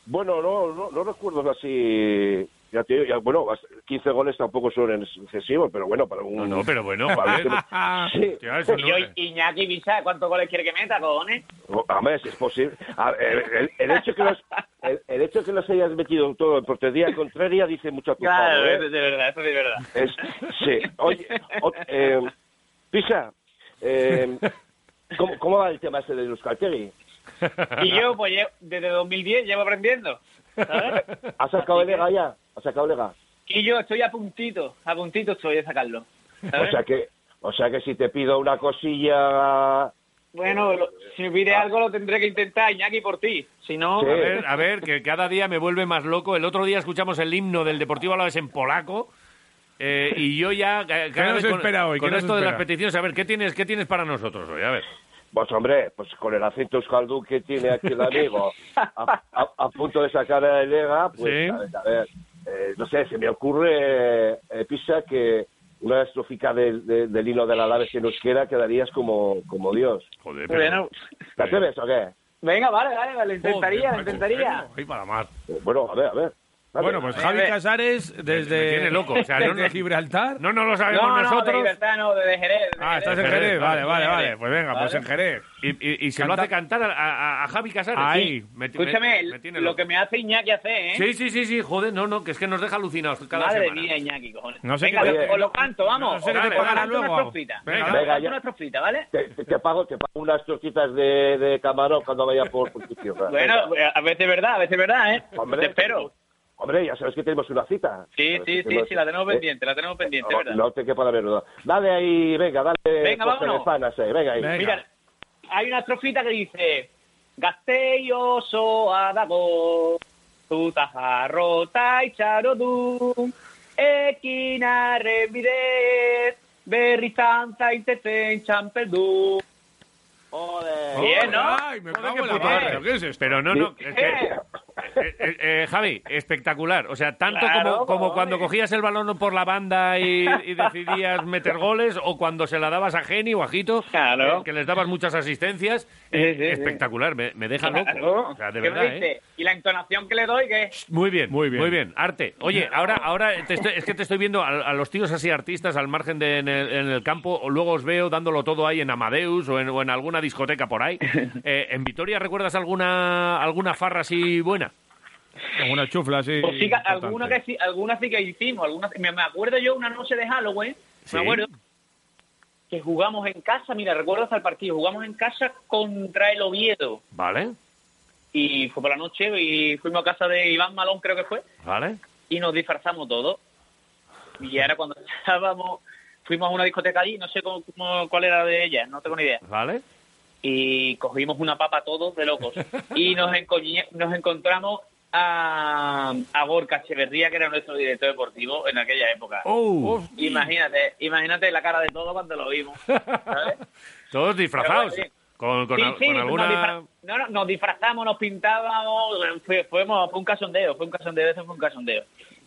Bueno, 0.07 0.41
no, 0.41 0.73
no, 0.75 0.91
no 0.91 1.05
recuerdo 1.05 1.49
así. 1.51 2.47
Ya 2.73 2.83
te 2.85 2.95
digo, 2.95 3.05
ya, 3.07 3.17
bueno, 3.19 3.47
15 3.87 4.11
goles 4.11 4.37
tampoco 4.37 4.71
son 4.71 5.03
excesivos, 5.03 5.71
pero 5.73 5.87
bueno, 5.87 6.07
para 6.07 6.23
un. 6.23 6.37
No, 6.37 6.47
no, 6.47 6.63
pero 6.65 6.83
bueno, 6.83 7.09
para 7.15 7.37
Sí, 8.13 8.37
yo, 8.41 8.95
Iñaki 9.15 9.67
Visa, 9.67 10.03
¿cuántos 10.03 10.29
goles 10.29 10.49
quiere 10.49 10.65
que 10.65 10.73
meta, 10.73 10.99
cojones? 11.01 11.45
Hombre, 11.69 12.19
si 12.21 12.29
es 12.29 12.37
posible. 12.37 12.77
A 12.97 13.13
ver, 13.13 13.45
el, 13.55 13.71
el 13.79 13.91
hecho 13.99 14.15
que 14.15 14.23
los, 14.23 14.39
el, 14.83 15.01
el 15.09 15.23
hecho 15.23 15.45
que 15.45 15.53
los 15.53 15.69
hayas 15.71 15.91
metido 15.93 16.33
todo 16.35 16.59
en 16.59 16.65
portería 16.65 17.13
contraria 17.15 17.67
dice 17.67 17.91
mucho 17.91 18.13
a 18.13 18.17
tu 18.17 18.25
Claro, 18.25 18.55
favor, 18.63 18.69
¿eh? 18.69 18.87
es 18.87 18.93
de 18.93 19.01
verdad, 19.01 19.29
eso 19.31 19.41
es 19.41 19.47
de 19.47 19.53
verdad. 19.55 19.79
Es, 19.95 20.11
sí. 20.65 20.79
Oye, 20.99 21.27
o- 21.63 21.73
eh, 21.89 22.21
Pisa, 22.91 23.33
eh, 23.81 24.39
¿cómo, 25.17 25.39
¿cómo 25.39 25.59
va 25.59 25.71
el 25.71 25.81
tema 25.81 26.01
ese 26.01 26.15
de 26.15 26.25
los 26.25 26.41
Caltegui? 26.41 26.93
Y 27.83 27.91
yo, 27.91 28.17
pues 28.17 28.33
desde 28.61 28.89
2010 28.89 29.47
llevo 29.47 29.63
aprendiendo, 29.63 30.21
¿sabes? 30.55 31.05
¿Has 31.39 31.51
sacado 31.51 31.83
el 31.83 31.89
Lega 31.89 32.11
ya? 32.11 32.37
¿Has 32.55 32.63
sacado 32.63 32.87
Lega? 32.87 33.13
Y 33.49 33.63
yo 33.65 33.79
estoy 33.79 34.03
a 34.03 34.11
puntito, 34.11 34.77
a 34.85 34.95
puntito 34.95 35.33
estoy 35.33 35.57
de 35.57 35.65
sacarlo. 35.65 36.05
O 36.43 36.71
sea 36.71 36.83
que, 36.85 37.09
o 37.41 37.53
sea 37.53 37.71
que 37.71 37.81
si 37.81 37.95
te 37.95 38.09
pido 38.09 38.39
una 38.39 38.59
cosilla... 38.59 39.93
Bueno, 40.33 40.75
lo- 40.75 40.91
si 41.17 41.23
me 41.23 41.31
pide 41.31 41.55
algo 41.55 41.81
lo 41.81 41.91
tendré 41.91 42.21
que 42.21 42.27
intentar, 42.27 42.71
Iñaki, 42.71 43.01
por 43.01 43.19
ti. 43.19 43.47
Si 43.67 43.79
no, 43.79 44.01
Sí. 44.01 44.07
A 44.07 44.13
ver, 44.15 44.47
a 44.47 44.57
ver, 44.57 44.81
que 44.83 45.01
cada 45.03 45.29
día 45.29 45.49
me 45.49 45.57
vuelve 45.59 45.87
más 45.87 46.05
loco. 46.05 46.37
El 46.37 46.45
otro 46.45 46.65
día 46.67 46.79
escuchamos 46.79 47.19
el 47.19 47.33
himno 47.33 47.65
del 47.65 47.79
Deportivo 47.79 48.13
Alavés 48.15 48.37
en 48.37 48.49
polaco. 48.51 49.09
Eh, 49.79 50.13
y 50.17 50.39
yo 50.39 50.53
ya 50.53 50.87
ca- 50.87 51.11
cada 51.13 51.33
nos 51.33 51.43
vez 51.43 51.53
con, 51.53 51.61
espera 51.61 51.87
hoy? 51.89 51.99
con 51.99 52.09
¿Qué 52.09 52.15
nos 52.15 52.23
esto 52.25 52.37
de 52.37 52.45
las 52.45 52.55
peticiones, 52.55 52.95
a 52.95 53.01
ver, 53.01 53.13
¿qué 53.15 53.25
tienes, 53.25 53.55
qué 53.55 53.67
tienes 53.67 53.87
para 53.87 54.05
nosotros 54.05 54.49
hoy? 54.49 54.63
A 54.63 54.71
ver. 54.71 54.85
Pues 55.33 55.51
hombre, 55.53 55.91
pues 55.97 56.09
con 56.17 56.35
el 56.35 56.43
acento 56.43 56.79
euskaldun 56.79 57.25
que 57.25 57.41
tiene 57.43 57.71
aquí 57.71 57.89
el 57.89 58.01
amigo, 58.01 58.55
a, 58.77 59.23
a- 59.33 59.51
a 59.59 59.69
punto 59.71 60.03
de 60.03 60.11
sacar 60.11 60.43
el 60.45 60.71
Lega, 60.71 61.11
pues 61.13 61.33
Sí. 61.35 61.49
a 61.51 61.59
ver, 61.59 61.69
a 61.77 61.83
ver, 61.83 62.09
eh, 62.47 62.75
no 62.79 62.87
sé, 62.87 63.07
se 63.09 63.19
me 63.19 63.29
ocurre, 63.29 63.71
eh, 64.33 64.39
eh, 64.51 64.65
Pisa, 64.67 65.03
que 65.03 65.47
una 65.81 66.03
estrofica 66.03 66.55
del, 66.55 66.87
de- 66.87 67.09
del 67.09 67.29
hilo 67.29 67.47
de 67.47 67.55
la 67.57 67.65
Alavés 67.65 67.95
en 67.95 68.07
euskera 68.07 68.47
quedarías 68.47 68.91
como, 68.93 69.43
como 69.47 69.75
Dios. 69.75 70.03
Joder, 70.23 70.49
pero... 70.49 70.61
bueno, 70.61 70.89
¿Te 71.37 71.43
atreves 71.43 71.77
o 71.77 71.85
qué? 71.87 72.09
Venga, 72.41 72.71
vale, 72.71 72.95
vale, 72.97 73.15
vale, 73.17 73.29
lo 73.33 73.35
intentaría, 73.35 73.91
Joder, 73.91 74.01
intentaría. 74.01 74.67
Ahí 74.77 74.85
para 74.85 75.05
más. 75.05 75.27
Bueno, 75.63 75.91
a 75.91 75.95
ver, 75.95 76.07
a 76.07 76.15
ver. 76.15 76.33
Bueno, 76.83 77.01
pues 77.01 77.17
A 77.17 77.21
Javi. 77.21 77.39
Casares 77.49 78.15
desde, 78.25 78.61
Me 78.65 78.69
tiene 78.71 78.91
loco, 78.91 79.15
o 79.15 79.25
sea, 79.25 79.39
no- 79.41 79.49
desde 79.49 79.63
no- 79.63 79.71
Gibraltar. 79.71 80.41
No 80.41 80.53
nos 80.53 80.67
lo 80.67 80.77
sabemos 80.77 81.03
No, 81.03 81.09
no, 81.11 81.17
de 81.17 81.23
nosotros. 81.23 81.57
libertad 81.57 81.97
no, 81.97 82.15
de 82.15 82.39
Jerez. 82.39 82.61
de 82.61 82.79
Ah, 82.81 82.99
estás 82.99 83.19
en 83.19 83.27
Jerez. 83.27 83.61
Vale, 83.61 83.85
vale, 83.85 84.07
vale. 84.07 84.37
Pues 84.37 84.51
venga, 84.53 84.73
pues 84.73 84.85
Vale. 84.93 84.97
en 84.99 85.05
Jerez. 85.05 85.43
Y, 85.63 85.69
y- 85.71 86.07
y 86.07 86.13
se 86.13 86.25
lo 86.25 86.35
hace 86.35 86.49
cantar 86.49 86.83
a, 86.83 86.93
a- 86.93 87.45
a 87.45 87.49
Javi 87.49 87.71
Casares. 87.71 87.99
Ahí. 88.03 88.41
Sí, 88.41 88.47
me- 88.53 88.59
me- 88.59 88.67
Escúchame, 88.67 89.23
me 89.25 89.39
tiene 89.39 89.61
lo 89.61 89.75
que 89.75 89.85
me 89.85 89.97
hace 89.97 90.19
Iñaki 90.19 90.51
hacer, 90.51 90.71
¿eh? 90.71 90.95
Sí, 90.97 91.13
sí, 91.15 91.31
sí, 91.31 91.45
sí, 91.47 91.61
joder, 91.63 91.93
no, 91.93 92.07
no, 92.07 92.23
que 92.23 92.31
es 92.33 92.39
que 92.39 92.47
nos 92.47 92.61
deja 92.61 92.77
alucinados 92.77 93.19
cada 93.29 93.47
Madre 93.47 93.63
semana. 93.63 93.81
mía, 93.83 93.97
Iñaki, 93.97 94.33
cojones. 94.33 94.63
No 94.63 94.77
sé 94.79 94.87
Venga, 94.87 95.03
qué 95.03 95.13
lo- 95.13 95.33
os 95.33 95.39
lo 95.39 95.53
canto, 95.53 95.85
vamos. 95.87 96.21
no 96.21 96.21
sé 96.21 96.33
qué 96.33 96.49
te 96.51 96.57
canto 96.57 96.87
luego. 96.87 97.05
una 97.05 97.17
estrofita. 97.17 97.63
Venga. 97.65 97.93
Venga, 97.93 98.19
ya. 98.19 98.29
una 98.29 98.37
estrofita, 98.37 98.81
¿vale? 98.81 99.09
Te, 99.11 99.25
te- 99.31 99.45
te 99.45 99.59
pago, 99.59 99.87
te 99.87 99.97
pago 99.99 100.21
unas 100.21 100.45
tortitas 100.45 100.95
de, 100.95 101.39
de 101.39 101.61
camarón 101.61 102.03
cuando 102.05 102.27
vaya 102.27 102.45
por. 102.45 102.71
Bueno, 103.31 103.55
a 103.95 104.01
veces 104.01 104.27
verdad, 104.29 104.55
a 104.55 104.59
veces 104.59 104.77
verdad, 104.79 105.15
¿eh? 105.15 105.23
Hombre, 105.37 105.61
Te 105.61 105.67
espero. 105.67 106.13
Hombre, 106.59 106.87
ya 106.87 106.97
sabes 106.97 107.15
que 107.15 107.23
tenemos 107.23 107.49
una 107.51 107.65
cita. 107.67 108.07
Sí, 108.17 108.39
sí, 108.47 108.57
sí, 108.59 108.63
tenemos- 108.65 108.89
sí, 108.89 108.95
la 108.95 109.05
tenemos 109.05 109.29
Eh, 109.29 109.33
pendiente, 109.33 109.67
la 109.67 109.75
tenemos 109.75 109.97
pendiente, 109.99 110.33
no, 110.33 110.39
¿verdad? 110.39 110.55
no 110.55 110.71
te 110.71 110.85
quepa 110.85 111.05
la 111.05 111.11
verdad. 111.11 111.45
Dale 111.65 111.91
ahí, 111.91 112.37
venga, 112.39 112.63
dale. 112.63 113.03
Venga, 113.03 113.25
vámonos. 113.27 113.99
eh, 113.99 114.13
venga 114.13 114.33
ahí. 114.33 114.41
Venga. 114.43 114.57
Mira, 114.57 114.87
hay 115.51 115.67
una 115.69 115.81
estrofita 115.81 116.23
que 116.23 116.29
dice 116.31 116.91
Gaztei 117.37 118.11
oso 118.13 118.95
adago 118.95 119.99
Tuta 120.49 120.87
jarrota 120.89 122.05
itxarodu 122.05 123.13
Ekin 123.77 124.63
arren 124.65 125.33
bidez 125.33 126.37
Berri 126.65 127.11
zantza 127.11 127.75
inteten 127.75 128.43
txampeldu 128.45 129.39
Joder. 130.31 131.01
Bien, 131.01 131.31
¿no? 131.31 131.57
Ay, 131.61 131.81
me 131.81 131.93
cago 131.93 132.19
en 132.19 132.27
la. 132.29 132.61
¿Pero 132.69 132.83
¿Qué 132.83 132.95
es 132.95 133.03
esto? 133.03 133.19
Pero 133.19 133.43
no, 133.43 133.55
no, 133.55 133.75
es 133.79 133.95
que- 133.95 134.37
Eh. 135.29 135.37
Eh, 135.63 135.67
Javi, 135.69 136.03
espectacular. 136.09 136.87
O 136.89 136.97
sea, 136.97 137.17
tanto 137.17 137.41
Claro, 137.41 137.87
como, 137.87 138.13
cuando 138.13 138.39
cogías 138.39 138.71
el 138.73 138.83
balón 138.83 139.19
por 139.19 139.33
la 139.33 139.45
banda 139.45 139.99
y, 139.99 140.27
y 140.45 140.55
decidías 140.55 141.25
meter 141.25 141.59
goles, 141.59 141.99
o 142.03 142.17
cuando 142.19 142.47
se 142.47 142.59
la 142.59 142.71
dabas 142.71 142.95
a 142.95 143.03
Geni 143.03 143.35
o 143.35 143.43
a 143.43 143.49
Jito, 143.49 143.83
Claro. 143.91 144.41
eh, 144.41 144.43
que 144.45 144.53
les 144.53 144.67
dabas 144.67 144.87
muchas 144.87 145.15
asistencias. 145.15 145.83
Sí, 145.83 146.19
eh, 146.19 146.35
sí, 146.35 146.39
sí. 146.45 146.51
espectacular, 146.51 147.15
me, 147.15 147.33
me 147.35 147.49
deja 147.49 147.71
loco. 147.71 147.85
Claro. 147.85 148.31
O 148.31 148.37
sea, 148.37 148.51
de 148.53 148.61
¿Qué 148.61 148.69
verdad, 148.71 148.83
me 148.83 148.89
¿eh? 148.89 148.95
dice? 148.95 149.21
Y 149.37 149.45
la 149.45 149.53
entonación 149.53 150.09
que 150.09 150.15
le 150.15 150.27
doy, 150.27 150.49
que 150.49 150.71
Muy 150.89 151.11
bien, 151.11 151.31
Muy 151.31 151.51
bien. 151.51 151.61
muy 151.61 151.71
bien. 151.71 151.93
Arte. 151.97 152.35
Oye, 152.41 152.69
ahora, 152.73 152.95
ahora 152.95 153.31
te 153.47 153.55
estoy- 153.55 153.73
es 153.77 153.85
que 153.85 153.95
te 153.95 154.03
estoy 154.03 154.19
viendo 154.19 154.43
a, 154.43 154.49
a 154.49 154.73
los 154.73 154.91
tíos 154.91 155.11
así 155.13 155.31
artistas 155.31 155.77
al 155.77 155.89
margen 155.89 156.19
de 156.19 156.39
en 156.39 156.49
el, 156.49 156.73
en 156.73 156.89
el 156.91 157.03
campo, 157.03 157.39
o 157.43 157.51
luego 157.51 157.73
os 157.73 157.85
veo 157.85 158.09
dándolo 158.11 158.45
todo 158.45 158.67
ahí 158.67 158.81
en 158.81 158.91
Amadeus 158.91 159.49
o 159.49 159.59
en, 159.61 159.69
o 159.69 159.83
en 159.83 159.91
alguna 159.91 160.21
discoteca 160.21 160.67
por 160.69 160.83
ahí. 160.83 160.99
Eh, 161.45 161.69
¿En 161.71 161.85
Vitoria 161.85 162.19
recuerdas 162.19 162.55
alguna 162.55 163.41
alguna 163.43 163.75
farra 163.75 164.01
así 164.01 164.41
buena? 164.41 164.73
Como 165.59 165.73
una 165.73 165.89
chufla 165.89 166.19
así. 166.19 166.41
Pues 166.41 166.59
sí, 166.59 166.71
alguna, 166.85 167.29
que 167.29 167.41
sí, 167.43 167.57
alguna 167.61 167.99
sí 167.99 168.11
que 168.11 168.21
hicimos. 168.21 168.65
Alguna, 168.67 168.91
me, 168.99 169.13
me 169.13 169.23
acuerdo 169.23 169.59
yo 169.59 169.75
una 169.75 169.89
noche 169.91 170.17
de 170.17 170.27
Halloween, 170.27 170.77
Sí. 171.05 171.17
me 171.17 171.23
acuerdo, 171.23 171.47
que 172.69 172.81
jugamos 172.81 173.27
en 173.29 173.41
casa, 173.43 173.75
mira, 173.75 173.95
recuerdo 173.95 174.25
hasta 174.25 174.37
el 174.37 174.43
partido, 174.43 174.75
jugamos 174.75 175.05
en 175.05 175.15
casa 175.15 175.53
contra 175.69 176.33
el 176.33 176.43
Oviedo. 176.43 177.01
¿Vale? 177.13 177.51
Y 178.33 178.69
fue 178.71 178.83
por 178.83 178.91
la 178.91 178.97
noche 178.97 179.31
y 179.41 179.77
fuimos 179.79 180.03
a 180.03 180.05
casa 180.05 180.27
de 180.29 180.51
Iván 180.51 180.75
Malón, 180.75 181.01
creo 181.01 181.15
que 181.17 181.25
fue, 181.25 181.43
¿Vale? 181.65 181.97
y 182.29 182.41
nos 182.41 182.53
disfrazamos 182.53 183.09
todos. 183.09 183.39
Y 184.41 184.59
ahora 184.59 184.77
cuando 184.77 184.97
estábamos, 185.21 185.81
fuimos 186.25 186.49
a 186.51 186.53
una 186.53 186.65
discoteca 186.65 187.01
allí, 187.01 187.17
no 187.19 187.29
sé 187.29 187.41
cómo, 187.41 187.63
cómo- 187.63 188.09
cuál 188.09 188.25
era 188.25 188.45
de 188.45 188.65
ella, 188.65 188.87
no 188.87 189.01
tengo 189.01 189.17
ni 189.17 189.23
idea. 189.23 189.39
¿Vale? 189.43 189.83
y 190.49 190.97
cogimos 190.99 191.41
una 191.41 191.57
papa 191.59 191.83
todos 191.83 192.15
de 192.15 192.25
locos. 192.27 192.53
Y 192.95 193.15
nos 193.17 193.35
encontramos 194.15 194.81
a, 195.19 196.15
a 196.33 196.45
Gorka 196.45 196.77
Echeverría, 196.77 197.31
que 197.31 197.37
era 197.37 197.49
nuestro 197.49 197.75
director 197.77 198.09
deportivo 198.11 198.69
en 198.69 198.79
aquella 198.79 199.11
época. 199.11 199.43
¡Oh! 199.45 200.03
Imagínate, 200.17 200.95
imagínate 201.01 201.51
la 201.51 201.63
cara 201.63 201.81
de 201.81 201.89
todo 201.89 202.13
cuando 202.13 202.37
lo 202.37 202.49
vimos. 202.51 202.79
¿sabes? 202.87 203.57
Todos 204.13 204.37
disfrazados. 204.37 204.93
Pero 204.95 205.11
Con, 205.37 205.67
con, 205.67 205.77
sí, 205.99 206.07
con 206.07 206.13
nos, 206.15 206.23
alguna... 206.23 206.49
disfra- 206.51 206.87
no, 207.03 207.19
no, 207.19 207.29
nos 207.29 207.47
disfrazamos, 207.47 208.05
nos 208.05 208.17
pintábamos, 208.17 209.19
fue, 209.45 209.65
fuimos- 209.65 210.11
fue 210.11 210.19
un 210.19 210.25
casondeo, 210.25 210.75
fue 210.77 210.87
un 210.87 210.93
casondeo, 210.93 211.31
ese 211.31 211.43
fue 211.43 211.55
un 211.55 211.61
casondeo, 211.61 212.05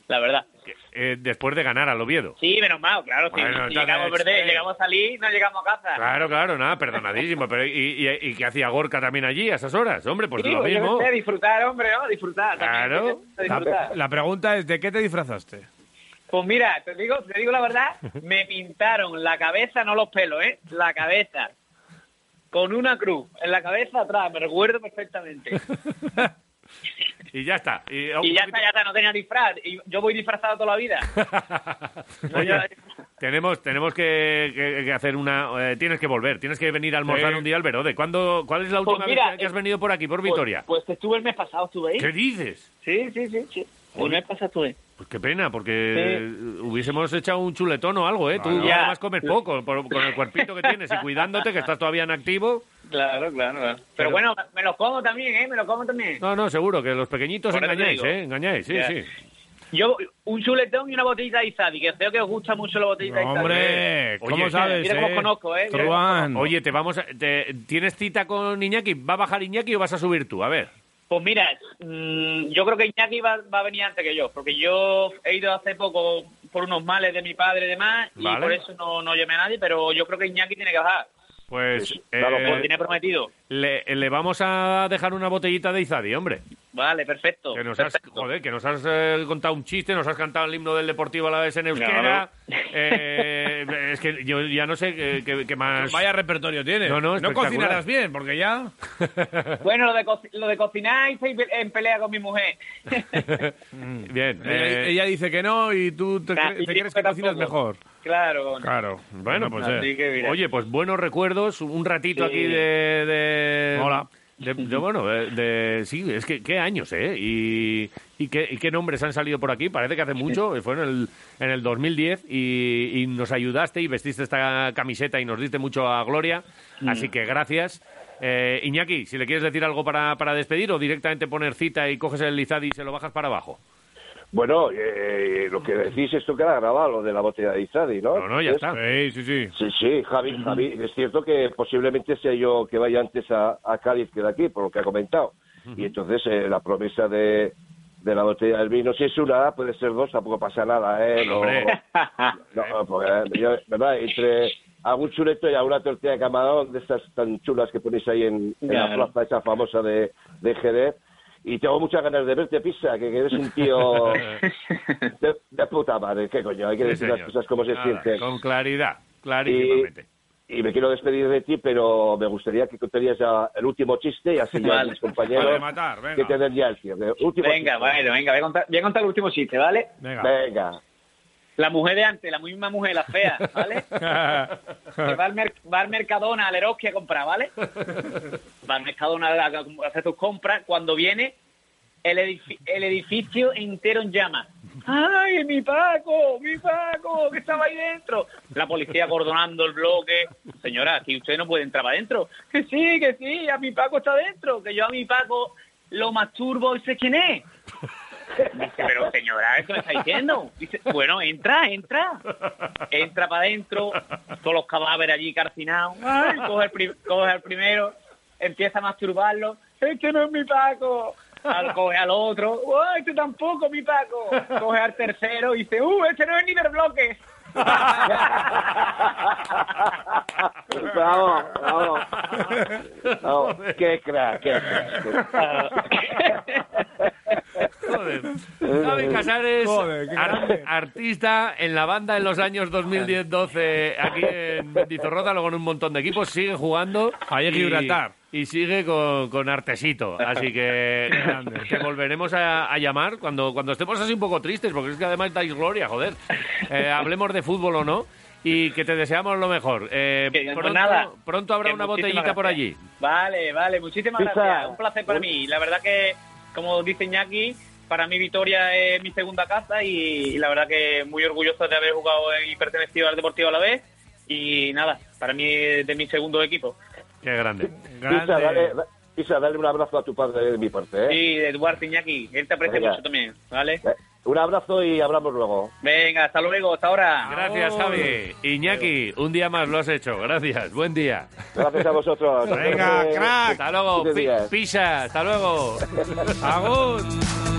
la 0.10 0.19
verdad. 0.19 0.45
eh, 0.91 1.15
después 1.17 1.56
de 1.56 1.63
ganar 1.63 1.88
al 1.88 2.02
Oviedo. 2.02 2.36
Sí, 2.41 2.58
menos 2.60 2.80
mal, 2.82 3.04
claro, 3.06 3.30
sí, 3.34 3.41
si 3.69 3.74
llegamos 3.76 4.08
a 4.08 4.12
perder, 4.12 4.43
eh. 4.43 4.48
llegamos 4.48 4.74
a 4.76 4.78
salir, 4.78 5.19
no 5.19 5.30
llegamos 5.30 5.62
a 5.65 5.76
casa. 5.76 5.95
Claro, 5.95 6.28
claro, 6.28 6.58
nada, 6.58 6.78
perdonadísimo. 6.78 7.48
Pero 7.48 7.65
¿y, 7.65 7.72
y, 7.72 8.10
y 8.30 8.36
qué 8.36 8.45
hacía 8.45 8.67
Gorka 8.69 9.00
también 9.00 9.24
allí 9.24 9.50
a 9.50 9.56
esas 9.56 9.74
horas? 9.74 10.06
Hombre, 10.06 10.28
pues 10.28 10.43
Sí, 10.43 10.52
lo 10.52 10.60
pues 10.60 10.74
mismo. 10.74 11.00
sé, 11.00 11.12
disfrutar, 11.12 11.63
hombre, 11.63 11.89
¿no? 11.93 12.08
Disfrutar. 12.10 12.58
Claro. 12.58 13.22
disfrutar. 13.38 13.63
La, 13.65 13.91
la 13.95 14.10
pregunta 14.10 14.58
es, 14.58 14.67
¿de 14.67 14.80
qué 14.80 14.91
te 14.91 15.00
disfrazaste? 15.00 15.62
Pues 16.30 16.45
mira, 16.45 16.82
te 16.86 16.93
digo, 16.93 17.17
te 17.24 17.39
digo 17.39 17.52
la 17.52 17.62
verdad, 17.62 17.95
me 18.22 18.45
pintaron 18.45 19.24
la 19.24 19.38
cabeza, 19.39 19.84
no 19.84 19.95
los 19.95 20.10
pelos, 20.10 20.43
¿eh? 20.43 20.60
La 20.72 20.93
cabeza. 20.93 21.50
Con 22.52 22.74
una 22.74 22.98
cruz 22.98 23.28
en 23.41 23.52
la 23.52 23.62
cabeza 23.63 24.02
atrás, 24.02 24.32
me 24.32 24.39
recuerdo 24.39 24.80
perfectamente. 24.80 25.52
Y 27.34 27.44
ya 27.44 27.56
está. 27.56 27.84
Y, 27.89 27.96
Y 28.24 28.34
ya 28.34 28.44
está, 28.46 28.60
ya 28.62 28.68
está, 28.70 28.84
no 28.84 28.92
tenía 28.94 29.12
disfraz. 29.12 29.56
Y 29.63 29.78
yo 29.86 30.02
voy 30.02 30.13
disfrazado 30.13 30.56
toda 30.58 30.72
la 30.72 30.76
vida. 30.78 31.00
No, 32.32 32.39
Oye, 32.39 32.48
ya- 32.50 32.68
tenemos, 33.20 33.62
tenemos 33.62 33.94
que, 33.94 34.52
que- 34.56 34.86
que 34.86 34.94
hacer 34.94 35.15
una... 35.15 35.72
eh, 35.72 35.78
tienes 35.78 36.00
que 36.00 36.08
volver, 36.08 36.39
tienes 36.39 36.58
que 36.60 36.72
venir 36.72 36.96
a 36.96 36.98
almorzar 37.00 37.32
Sí. 37.32 37.38
un 37.38 37.44
día 37.44 37.56
al 37.56 37.62
Verode. 37.63 37.94
¿Cuándo, 37.96 38.44
¿Cuál 38.48 38.65
es 38.65 38.72
la 38.72 38.80
Pues 38.82 38.88
última 38.96 39.06
mira, 39.08 39.30
vez 39.32 39.39
que, 39.39 39.46
has 39.46 39.52
eh, 39.52 39.56
venido 39.56 39.80
por 39.80 39.92
aquí, 39.92 40.08
por 40.08 40.20
Pues- 40.22 40.32
Vitoria? 40.32 40.63
Pues, 40.65 40.84
estuve 40.88 41.18
el 41.18 41.24
mes 41.24 41.36
pasado, 41.36 41.65
estuve 41.65 41.94
ahí. 41.94 41.98
¿Qué 42.00 42.12
dices? 42.12 42.72
Sí, 42.84 43.10
sí, 43.13 43.28
sí, 43.28 43.46
sí. 43.54 43.65
El 43.96 44.10
mes 44.10 44.24
pasado 44.24 44.46
estuve. 44.48 44.76
Pues 44.98 45.10
qué 45.10 45.20
pena, 45.20 45.50
porque 45.50 46.30
hubiésemos 46.62 47.12
echado 47.13 47.39
un 47.39 47.54
chuletón 47.54 47.98
o 47.98 48.08
algo, 48.08 48.30
¿eh? 48.30 48.39
Tú. 48.42 48.50
Ya. 48.65 48.80
además 48.80 49.00
comes 49.00 49.22
poco, 49.24 49.63
por- 49.63 49.88
con 49.88 50.04
el 50.04 50.13
cuerpito 50.13 50.54
que 50.56 50.62
tienes 50.62 50.92
y 50.92 50.98
cuidándote, 50.98 51.54
que 51.54 51.60
estás 51.60 51.80
todavía 51.80 52.04
en 52.04 52.12
activo. 52.12 52.63
Claro, 52.89 53.32
claro, 53.32 53.60
claro. 53.60 53.75
Pero, 53.78 53.86
Pero- 53.95 54.12
bueno, 54.12 54.36
me 54.56 54.63
los 54.63 54.75
como 54.75 55.02
también, 55.04 55.36
¿eh? 55.36 55.47
Me 55.47 55.56
los 55.56 55.65
como 55.65 55.86
también. 55.86 56.19
No, 56.19 56.36
no, 56.36 56.49
seguro, 56.49 56.82
que 56.82 56.89
los 56.95 57.08
pequeñitos 57.08 57.54
Por 57.54 57.63
engañáis. 57.63 58.04
¿eh? 58.04 58.23
Engañáis, 58.23 58.65
sí, 58.65 58.73
Ya. 58.75 58.88
sí. 58.88 59.04
Yo, 59.71 59.97
un 60.23 60.41
chuletón 60.41 60.89
y 60.89 60.95
una 60.95 61.04
botellita 61.04 61.41
de 61.41 61.47
Izadi, 61.49 61.80
que 61.80 61.93
creo 61.93 62.12
que 62.12 62.19
os 62.19 62.28
gusta 62.28 62.56
mucho 62.56 62.80
la 62.80 62.88
botellita 62.88 63.17
de 63.17 63.21
Izadi. 63.23 63.38
Hombre, 63.38 64.13
Oye, 64.15 64.19
¿cómo 64.32 64.49
sabes? 64.49 64.82
mira 64.82 64.95
cómo 64.95 65.08
eh? 65.10 65.15
conozco, 65.15 65.56
eh, 65.58 65.67
Truán. 65.69 66.36
Oye, 66.38 66.62
te 66.62 66.71
vamos 66.71 66.97
a- 66.97 67.06
te- 67.17 67.54
¿tienes 67.67 67.95
cita 67.95 68.25
con 68.25 68.62
Iñaki? 68.63 68.95
¿Va 68.95 69.13
a 69.13 69.17
bajar 69.17 69.43
Iñaki 69.43 69.75
o 69.75 69.80
vas 69.80 69.93
a 69.93 69.99
subir 69.99 70.28
tú? 70.28 70.43
A 70.43 70.49
ver. 70.49 70.69
Pues 71.08 71.23
mira, 71.23 71.47
mm, 71.80 72.47
yo 72.49 72.65
creo 72.65 72.78
que 72.78 72.88
Iñaki 72.95 73.21
va, 73.21 73.38
va 73.54 73.60
a 73.60 73.63
venir 73.63 73.84
antes 73.84 74.04
que 74.04 74.15
yo, 74.15 74.32
porque 74.32 74.56
yo 74.56 75.12
he 75.23 75.36
ido 75.36 75.54
hace 75.54 75.75
poco 75.75 76.23
por 76.52 76.63
unos 76.63 76.84
males 76.84 77.13
de 77.13 77.21
mi 77.21 77.36
padre 77.36 77.65
y 77.65 77.69
demás, 77.69 78.10
y 78.15 78.23
por 78.23 78.52
eso 78.52 78.73
no, 78.73 79.04
no 79.04 79.15
llamé 79.15 79.36
a 79.36 79.38
nadie, 79.38 79.60
pero 79.60 79.91
yo 79.91 80.06
creo 80.08 80.17
que 80.17 80.28
Iñaki 80.28 80.56
tiene 80.56 80.71
que 80.71 80.78
bajar, 80.80 81.08
Pues 81.50 81.92
eh, 81.92 82.02
claro, 82.12 82.40
lo 82.40 82.60
tiene 82.62 82.78
prometido. 82.78 83.32
Le, 83.50 83.84
le 83.86 84.10
vamos 84.10 84.40
a 84.42 84.88
dejar 84.90 85.14
una 85.14 85.28
botellita 85.28 85.72
de 85.74 85.82
Izadi, 85.82 86.16
hombre. 86.16 86.42
Vale, 86.72 87.04
perfecto. 87.06 87.56
Que 87.56 87.64
nos 87.64 87.80
has, 87.80 87.98
joder, 88.14 88.42
que 88.42 88.52
nos 88.52 88.64
has 88.64 88.84
eh, 88.88 89.24
contado 89.28 89.56
un 89.56 89.64
chiste, 89.64 89.94
nos 89.96 90.08
has 90.08 90.16
cantado 90.16 90.46
el 90.46 90.54
himno 90.54 90.76
del 90.76 90.86
Deportivo 90.86 91.28
a 91.28 91.32
la 91.32 91.40
vez 91.42 91.58
en 91.58 91.68
euskera. 91.68 92.30
Eh, 92.72 93.66
es 93.94 94.00
que 94.00 94.24
yo 94.24 94.42
ya 94.42 94.66
no 94.68 94.76
sé 94.76 94.94
qué, 94.96 95.24
qué- 95.26 95.46
qué 95.48 95.56
más... 95.56 95.92
Vaya 95.92 96.12
repertorio 96.12 96.64
tienes. 96.64 96.90
No, 96.90 97.34
cocinarás 97.34 97.86
bien, 97.86 98.12
porque 98.12 98.38
ya... 98.38 98.72
Bueno, 99.64 99.86
lo 99.88 99.94
de, 99.94 100.06
co- 100.06 100.22
lo 100.34 100.48
de 100.48 100.58
cocinar 100.58 101.12
en 101.22 101.72
pelea 101.72 102.00
con 102.00 102.12
mi 102.12 102.20
mujer. 102.20 102.58
Bien. 103.72 104.42
Ella, 104.46 104.66
eh, 104.82 104.90
ella 104.92 105.04
dice 105.06 105.30
que 105.32 105.44
no 105.44 105.74
y 105.74 105.92
tú 105.92 106.20
te, 106.24 106.34
Nah, 106.36 106.52
cre- 106.52 106.62
y 106.62 106.66
te 106.66 106.74
quieres 106.74 106.94
que 106.94 107.02
que 107.02 107.08
cocinas 107.10 107.36
tampoco. 107.36 107.58
mejor. 107.58 107.78
claro. 108.04 108.56
Claro. 108.62 109.00
Bueno, 109.12 109.50
pues 109.50 109.68
eh, 109.68 109.96
que 109.96 110.28
oye, 110.30 110.50
pues 110.50 110.70
buenos 110.70 111.00
recuerdos, 111.00 111.62
un 111.62 111.86
ratito 111.86 112.28
Sí. 112.28 112.32
aquí 112.34 112.44
de, 112.44 113.06
de- 113.06 113.38
Hola. 113.82 114.08
de- 114.38 114.54
de- 114.54 114.78
bueno, 114.78 115.06
de, 115.06 115.32
de- 115.32 115.86
sí, 115.86 116.06
es 116.10 116.25
que 116.25 116.41
qué 116.41 116.60
años, 116.60 116.93
¿eh? 116.93 117.15
Y, 117.19 117.89
y, 118.17 118.28
qué, 118.30 118.47
y 118.49 118.58
qué 118.58 118.71
nombres 118.71 119.04
han 119.04 119.12
salido 119.12 119.38
por 119.38 119.52
aquí. 119.52 119.69
Parece 119.69 119.95
que 119.97 120.02
hace 120.02 120.13
mucho, 120.13 120.54
fue 120.62 120.75
en 120.75 120.80
el, 120.80 121.08
en 121.41 121.49
el 121.49 121.62
2010 121.62 122.25
y, 122.30 122.91
y 123.02 123.08
nos 123.08 123.32
ayudaste 123.34 123.82
y 123.82 123.88
vestiste 123.88 124.23
esta 124.23 124.71
camiseta 124.73 125.19
y 125.19 125.25
nos 125.25 125.39
diste 125.41 125.58
mucho 125.58 125.88
a 125.88 126.04
Gloria. 126.06 126.43
Mm. 126.80 126.88
Así 126.89 127.10
que 127.10 127.25
gracias. 127.25 127.82
Eh, 128.21 128.60
Iñaki, 128.63 129.06
si 129.06 129.17
le 129.17 129.25
quieres 129.25 129.43
decir 129.43 129.63
algo 129.63 129.84
para, 129.84 130.15
para 130.17 130.34
despedir 130.34 130.71
o 130.71 130.80
directamente 130.80 131.28
poner 131.28 131.54
cita 131.54 131.89
y 131.89 131.97
coges 131.97 132.21
el 132.21 132.36
Lizadi 132.36 132.67
y 132.67 132.75
se 132.75 132.84
lo 132.84 132.91
bajas 132.91 133.12
para 133.12 133.28
abajo. 133.28 133.60
Bueno, 134.32 134.70
eh, 134.72 135.48
lo 135.52 135.63
que 135.63 135.74
decís, 135.74 136.13
esto 136.13 136.36
queda 136.36 136.60
grabado, 136.60 136.92
lo 136.92 137.02
de 137.04 137.12
la 137.12 137.22
botella 137.22 137.52
de 137.54 137.62
Izadi, 137.63 138.02
¿no? 138.02 138.18
No, 138.20 138.28
no, 138.28 138.42
ya 138.42 138.52
Es- 138.52 138.56
está. 138.58 138.74
Sí, 138.76 139.12
sí, 139.12 139.24
sí. 139.24 139.50
Sí, 139.58 139.70
sí, 139.80 140.04
Javi, 140.04 140.38
Javi, 140.44 140.78
es 140.84 140.94
cierto 140.94 141.24
que 141.24 141.50
posiblemente 141.56 142.15
sea 142.18 142.34
yo 142.34 142.68
que 142.70 142.78
vaya 142.78 143.00
antes 143.00 143.30
a, 143.32 143.58
a 143.63 143.78
Cádiz 143.80 144.12
que 144.12 144.22
de 144.22 144.30
aquí, 144.30 144.50
por 144.50 144.63
lo 144.63 144.70
que 144.70 144.80
ha 144.80 144.84
comentado. 144.84 145.34
Y 145.76 145.86
entonces 145.86 146.22
eh, 146.26 146.48
la 146.48 146.60
promesa 146.62 147.08
de, 147.08 147.54
de 148.02 148.15
la 148.15 148.24
botella 148.24 148.60
del 148.60 148.70
vino, 148.70 148.94
si 148.94 149.04
es 149.04 149.18
una, 149.18 149.52
puede 149.52 149.74
ser 149.74 149.94
dos, 149.94 150.12
tampoco 150.12 150.39
pasa 150.39 150.65
nada, 150.65 151.06
¿eh? 151.08 151.26
No, 151.26 151.38
Hombre. 151.42 151.65
no, 152.54 152.86
pues, 152.88 153.10
eh, 153.10 153.24
yo, 153.39 153.56
¿verdad? 153.68 154.00
Entre, 154.00 154.52
algún 154.84 155.10
chuleto 155.12 155.50
y 155.50 155.56
alguna 155.56 155.82
tortilla 155.82 156.13
de 156.13 156.20
camarón 156.20 156.72
de 156.72 156.80
estas 156.80 157.02
tan 157.13 157.39
chulas 157.42 157.70
que 157.72 157.80
ponéis 157.80 158.08
ahí 158.08 158.24
en, 158.24 158.56
en 158.62 158.74
la 158.74 158.94
plaza 158.96 159.24
esa 159.24 159.42
famosa 159.42 159.82
de, 159.82 160.12
de 160.42 160.56
Jerez. 160.56 160.96
Y 161.52 161.58
tengo 161.60 161.80
muchas 161.80 162.04
ganas 162.04 162.26
de 162.26 162.36
verte, 162.36 162.62
Pisa, 162.62 162.94
que, 163.00 163.10
que 163.10 163.18
eres 163.18 163.34
un 163.34 163.50
tío 163.52 164.14
de, 165.22 165.36
de 165.50 165.68
puta 165.68 165.98
madre. 165.98 166.30
¿Qué 166.30 166.44
coño? 166.44 166.68
Hay 166.68 166.78
que 166.78 166.84
Sí, 166.84 166.90
decir 166.90 167.10
las 167.10 167.22
cosas 167.24 167.46
como 167.48 167.66
se 167.66 167.74
Nada, 167.74 167.84
sienten. 167.84 168.20
Con 168.20 168.40
claridad, 168.40 168.98
clarísimamente. 169.22 170.06
Y 170.48 170.64
me 170.64 170.72
quiero 170.72 170.90
despedir 170.90 171.28
de 171.28 171.42
ti, 171.42 171.58
pero 171.58 172.18
me 172.18 172.26
gustaría 172.28 172.66
que 172.68 172.78
contarías 172.80 173.18
el 173.56 173.66
último 173.66 173.98
chiste 173.98 174.34
y 174.34 174.40
así 174.40 174.60
ya 174.62 174.84
mis 174.84 175.00
compañeros 175.00 175.46
venga. 176.02 176.16
que 176.16 176.26
te 176.26 176.38
den 176.40 176.56
ya 176.56 176.68
el 176.70 176.78
cierre. 176.78 177.12
Último 177.20 177.48
Venga, 177.48 177.74
chiste. 177.74 177.78
bueno, 177.78 178.12
venga, 178.14 178.32
voy 178.32 178.40
a, 178.40 178.42
contar, 178.42 178.66
voy 178.68 178.78
a 178.78 178.82
contar 178.82 179.02
el 179.04 179.08
último 179.10 179.30
chiste, 179.30 179.58
¿vale? 179.60 179.88
Venga. 180.00 180.24
Venga. 180.24 180.82
La 181.60 181.69
mujer 181.69 181.95
de 181.98 182.04
antes, 182.06 182.32
la 182.32 182.39
misma 182.39 182.69
mujer, 182.69 182.95
la 182.95 183.04
fea, 183.04 183.38
¿vale? 183.54 183.84
Que 183.89 185.13
va 185.15 185.26
al, 185.26 185.36
va 185.36 185.80
al 185.82 185.89
Mercadona, 185.89 186.48
al 186.48 186.56
Eroski 186.56 186.88
a 186.88 186.93
comprar, 186.93 187.26
¿vale? 187.26 187.52
Va 188.69 188.76
al 188.76 188.84
Mercadona 188.84 189.28
a, 189.28 189.88
hacer 189.88 190.04
tus 190.04 190.15
compras. 190.15 190.63
Cuando 190.65 190.95
viene, 190.95 191.36
el 192.02 192.17
edificio 192.84 193.52
entero 193.54 194.02
en 194.02 194.13
llamas. 194.13 194.48
¡Ay, 194.86 195.43
mi 195.43 195.62
Paco! 195.62 196.39
¡Mi 196.39 196.58
Paco! 196.60 197.30
Que 197.30 197.39
estaba 197.39 197.65
ahí 197.65 197.76
dentro. 197.76 198.28
La 198.56 198.65
policía 198.65 199.04
acordonando 199.04 199.65
el 199.65 199.74
bloque. 199.74 200.30
Señora, 200.62 200.95
aquí 200.95 201.17
usted 201.17 201.38
no 201.38 201.45
puede 201.45 201.65
entrar 201.65 201.84
para 201.84 201.95
adentro. 201.95 202.30
Que 202.50 202.63
sí, 202.63 203.02
que 203.02 203.15
sí, 203.15 203.50
a 203.50 203.58
mi 203.58 203.72
Paco 203.72 203.98
está 203.98 204.15
dentro. 204.15 204.63
Que 204.63 204.74
yo 204.74 204.86
a 204.86 204.89
mi 204.89 205.04
Paco 205.04 205.56
lo 205.89 206.13
masturbo 206.13 206.74
y 206.78 206.80
sé 206.82 206.95
quién 206.95 207.15
es. 207.15 207.43
Dice, 208.54 208.74
pero 208.78 209.10
señora, 209.12 209.48
¿qué 209.65 209.74
me 209.74 209.80
está 209.80 209.92
diciendo? 209.92 210.52
Dice, 210.58 210.80
bueno, 210.92 211.22
entra, 211.22 211.68
entra. 211.68 212.12
Entra 212.92 213.28
para 213.28 213.42
adentro, 213.44 213.92
todos 214.44 214.54
los 214.54 214.65
cadáveres 214.65 215.15
allí 215.15 215.34
carcinados. 215.34 215.98
Ay, 216.04 216.38
coge, 216.48 216.65
el 216.65 216.72
pri- 216.72 216.94
coge 217.08 217.32
al 217.32 217.42
primero, 217.42 217.94
empieza 218.39 218.80
a 218.80 218.82
masturbarlo. 218.82 219.58
Este 219.82 220.12
no 220.12 220.24
es 220.24 220.32
mi 220.32 220.44
Paco. 220.44 221.15
Al, 221.44 221.74
coge 221.74 221.96
al 221.98 222.10
otro. 222.10 222.52
"Oh, 222.65 222.84
este 222.98 223.13
tampoco, 223.13 223.70
mi 223.70 223.82
Paco. 223.82 224.30
Coge 224.60 224.80
al 224.80 224.94
tercero 224.96 225.56
y 225.56 225.60
dice, 225.60 225.82
uh, 225.82 226.06
este 226.06 226.26
no 226.26 226.38
es 226.38 226.46
ni 226.46 226.54
del 226.54 226.70
bloque. 226.70 227.18
Qué 233.78 234.02
crack, 234.02 234.39
qué 234.42 234.62
crack. 234.62 235.30
Joder. 237.89 238.21
Javi 238.86 239.08
Casares, 239.10 239.65
Joder, 239.67 240.10
ar- 240.17 240.62
artista 240.65 241.54
en 241.58 241.75
la 241.75 241.86
banda 241.86 242.17
en 242.17 242.23
los 242.23 242.39
años 242.39 242.71
2010-12 242.71 243.95
aquí 243.99 244.21
en 244.30 244.73
Mendizorroza, 244.73 245.34
luego 245.34 245.49
en 245.49 245.56
un 245.56 245.62
montón 245.62 245.93
de 245.93 245.99
equipos, 246.02 246.30
sigue 246.30 246.56
jugando. 246.56 247.12
Ahí 247.30 247.47
en 247.47 247.54
y- 247.56 247.58
Gibraltar. 247.58 248.12
Y 248.32 248.45
sigue 248.45 248.86
con, 248.86 249.28
con 249.32 249.49
artesito. 249.49 250.15
Así 250.19 250.54
que, 250.54 251.10
que 251.67 251.78
volveremos 251.80 252.32
a, 252.34 252.71
a 252.71 252.78
llamar 252.78 253.17
cuando, 253.17 253.54
cuando 253.54 253.71
estemos 253.71 253.99
así 253.99 254.13
un 254.13 254.19
poco 254.19 254.39
tristes, 254.39 254.71
porque 254.71 254.91
es 254.91 254.97
que 254.97 255.06
además 255.06 255.34
dais 255.34 255.52
gloria, 255.52 255.88
joder. 255.88 256.13
Eh, 256.69 256.91
hablemos 256.91 257.34
de 257.34 257.41
fútbol 257.41 257.75
o 257.78 257.84
no. 257.84 258.06
Y 258.43 258.71
que 258.71 258.86
te 258.86 258.95
deseamos 258.95 259.38
lo 259.38 259.49
mejor. 259.49 259.89
Eh, 259.91 260.30
Que, 260.32 260.43
pues 260.43 260.54
pronto, 260.56 260.73
nada. 260.73 261.10
pronto 261.25 261.54
habrá 261.56 261.69
Que 261.71 261.75
una 261.75 261.86
botellita 261.86 262.34
por 262.36 262.45
allí. 262.47 262.73
Vale, 262.99 263.52
vale, 263.52 263.80
muchísimas 263.82 264.21
Pizza. 264.21 264.34
gracias. 264.36 264.69
Un 264.69 264.78
placer 264.78 265.06
para 265.06 265.19
mí. 265.19 265.45
La 265.47 265.60
verdad 265.60 265.82
que, 265.82 266.13
como 266.56 266.82
dice 266.84 267.04
Iñaki, 267.06 267.54
para 267.89 268.08
mí 268.08 268.17
Vitoria 268.17 268.73
es 268.75 269.02
mi 269.04 269.12
segunda 269.12 269.45
casa 269.45 269.84
y, 269.84 269.89
y 269.89 270.38
la 270.38 270.47
verdad 270.47 270.67
que 270.67 271.04
muy 271.04 271.23
orgulloso 271.25 271.67
de 271.67 271.75
haber 271.75 271.91
jugado 271.91 272.21
y 272.47 272.56
pertenecido 272.56 273.10
al 273.10 273.15
Deportivo 273.17 273.49
a 273.49 273.52
la 273.52 273.60
vez. 273.60 273.82
Y 274.28 274.71
nada, 274.73 274.97
para 275.19 275.34
mí 275.34 275.43
es 275.52 275.86
de 275.88 275.95
mi 275.95 276.08
segundo 276.08 276.41
equipo. 276.41 276.78
Qué 277.21 277.36
grande. 277.36 277.67
Pisa, 277.99 278.25
dale, 278.39 278.73
da- 278.73 278.86
Pisa, 279.15 279.39
dale 279.39 279.58
un 279.58 279.65
abrazo 279.65 279.97
a 279.97 280.04
tu 280.04 280.15
padre 280.15 280.52
de 280.52 280.58
mi 280.58 280.69
parte. 280.69 281.08
¿eh? 281.08 281.13
Y 281.13 281.36
de 281.39 281.52
Duarte 281.52 281.88
Iñaki, 281.88 282.30
él 282.32 282.47
te 282.47 282.54
aprecia 282.54 282.80
Venga. 282.80 282.91
mucho 282.91 283.02
también, 283.04 283.34
¿vale? 283.49 283.73
Eh, 283.84 283.95
Un 284.23 284.38
abrazo 284.38 284.82
y 284.84 285.02
hablamos 285.02 285.34
luego. 285.34 285.71
Venga, 285.82 286.25
hasta 286.25 286.39
luego, 286.41 286.75
hasta 286.75 286.88
ahora. 286.88 287.28
Gracias, 287.32 287.75
Javi. 287.75 288.36
Iñaki, 288.43 289.13
un 289.17 289.34
día 289.34 289.49
más 289.49 289.67
lo 289.67 289.80
has 289.80 289.88
hecho. 289.89 290.17
Gracias. 290.19 290.71
Buen 290.71 290.93
día. 290.93 291.28
Gracias 291.56 291.86
a 291.86 291.91
vosotros. 291.91 292.49
Venga, 292.49 293.06
crack. 293.13 293.52
Hasta 293.60 293.71
luego. 293.71 294.04
Pisa. 294.49 295.04
Hasta 295.04 295.23
luego. 295.23 295.78
Agur. 296.43 297.59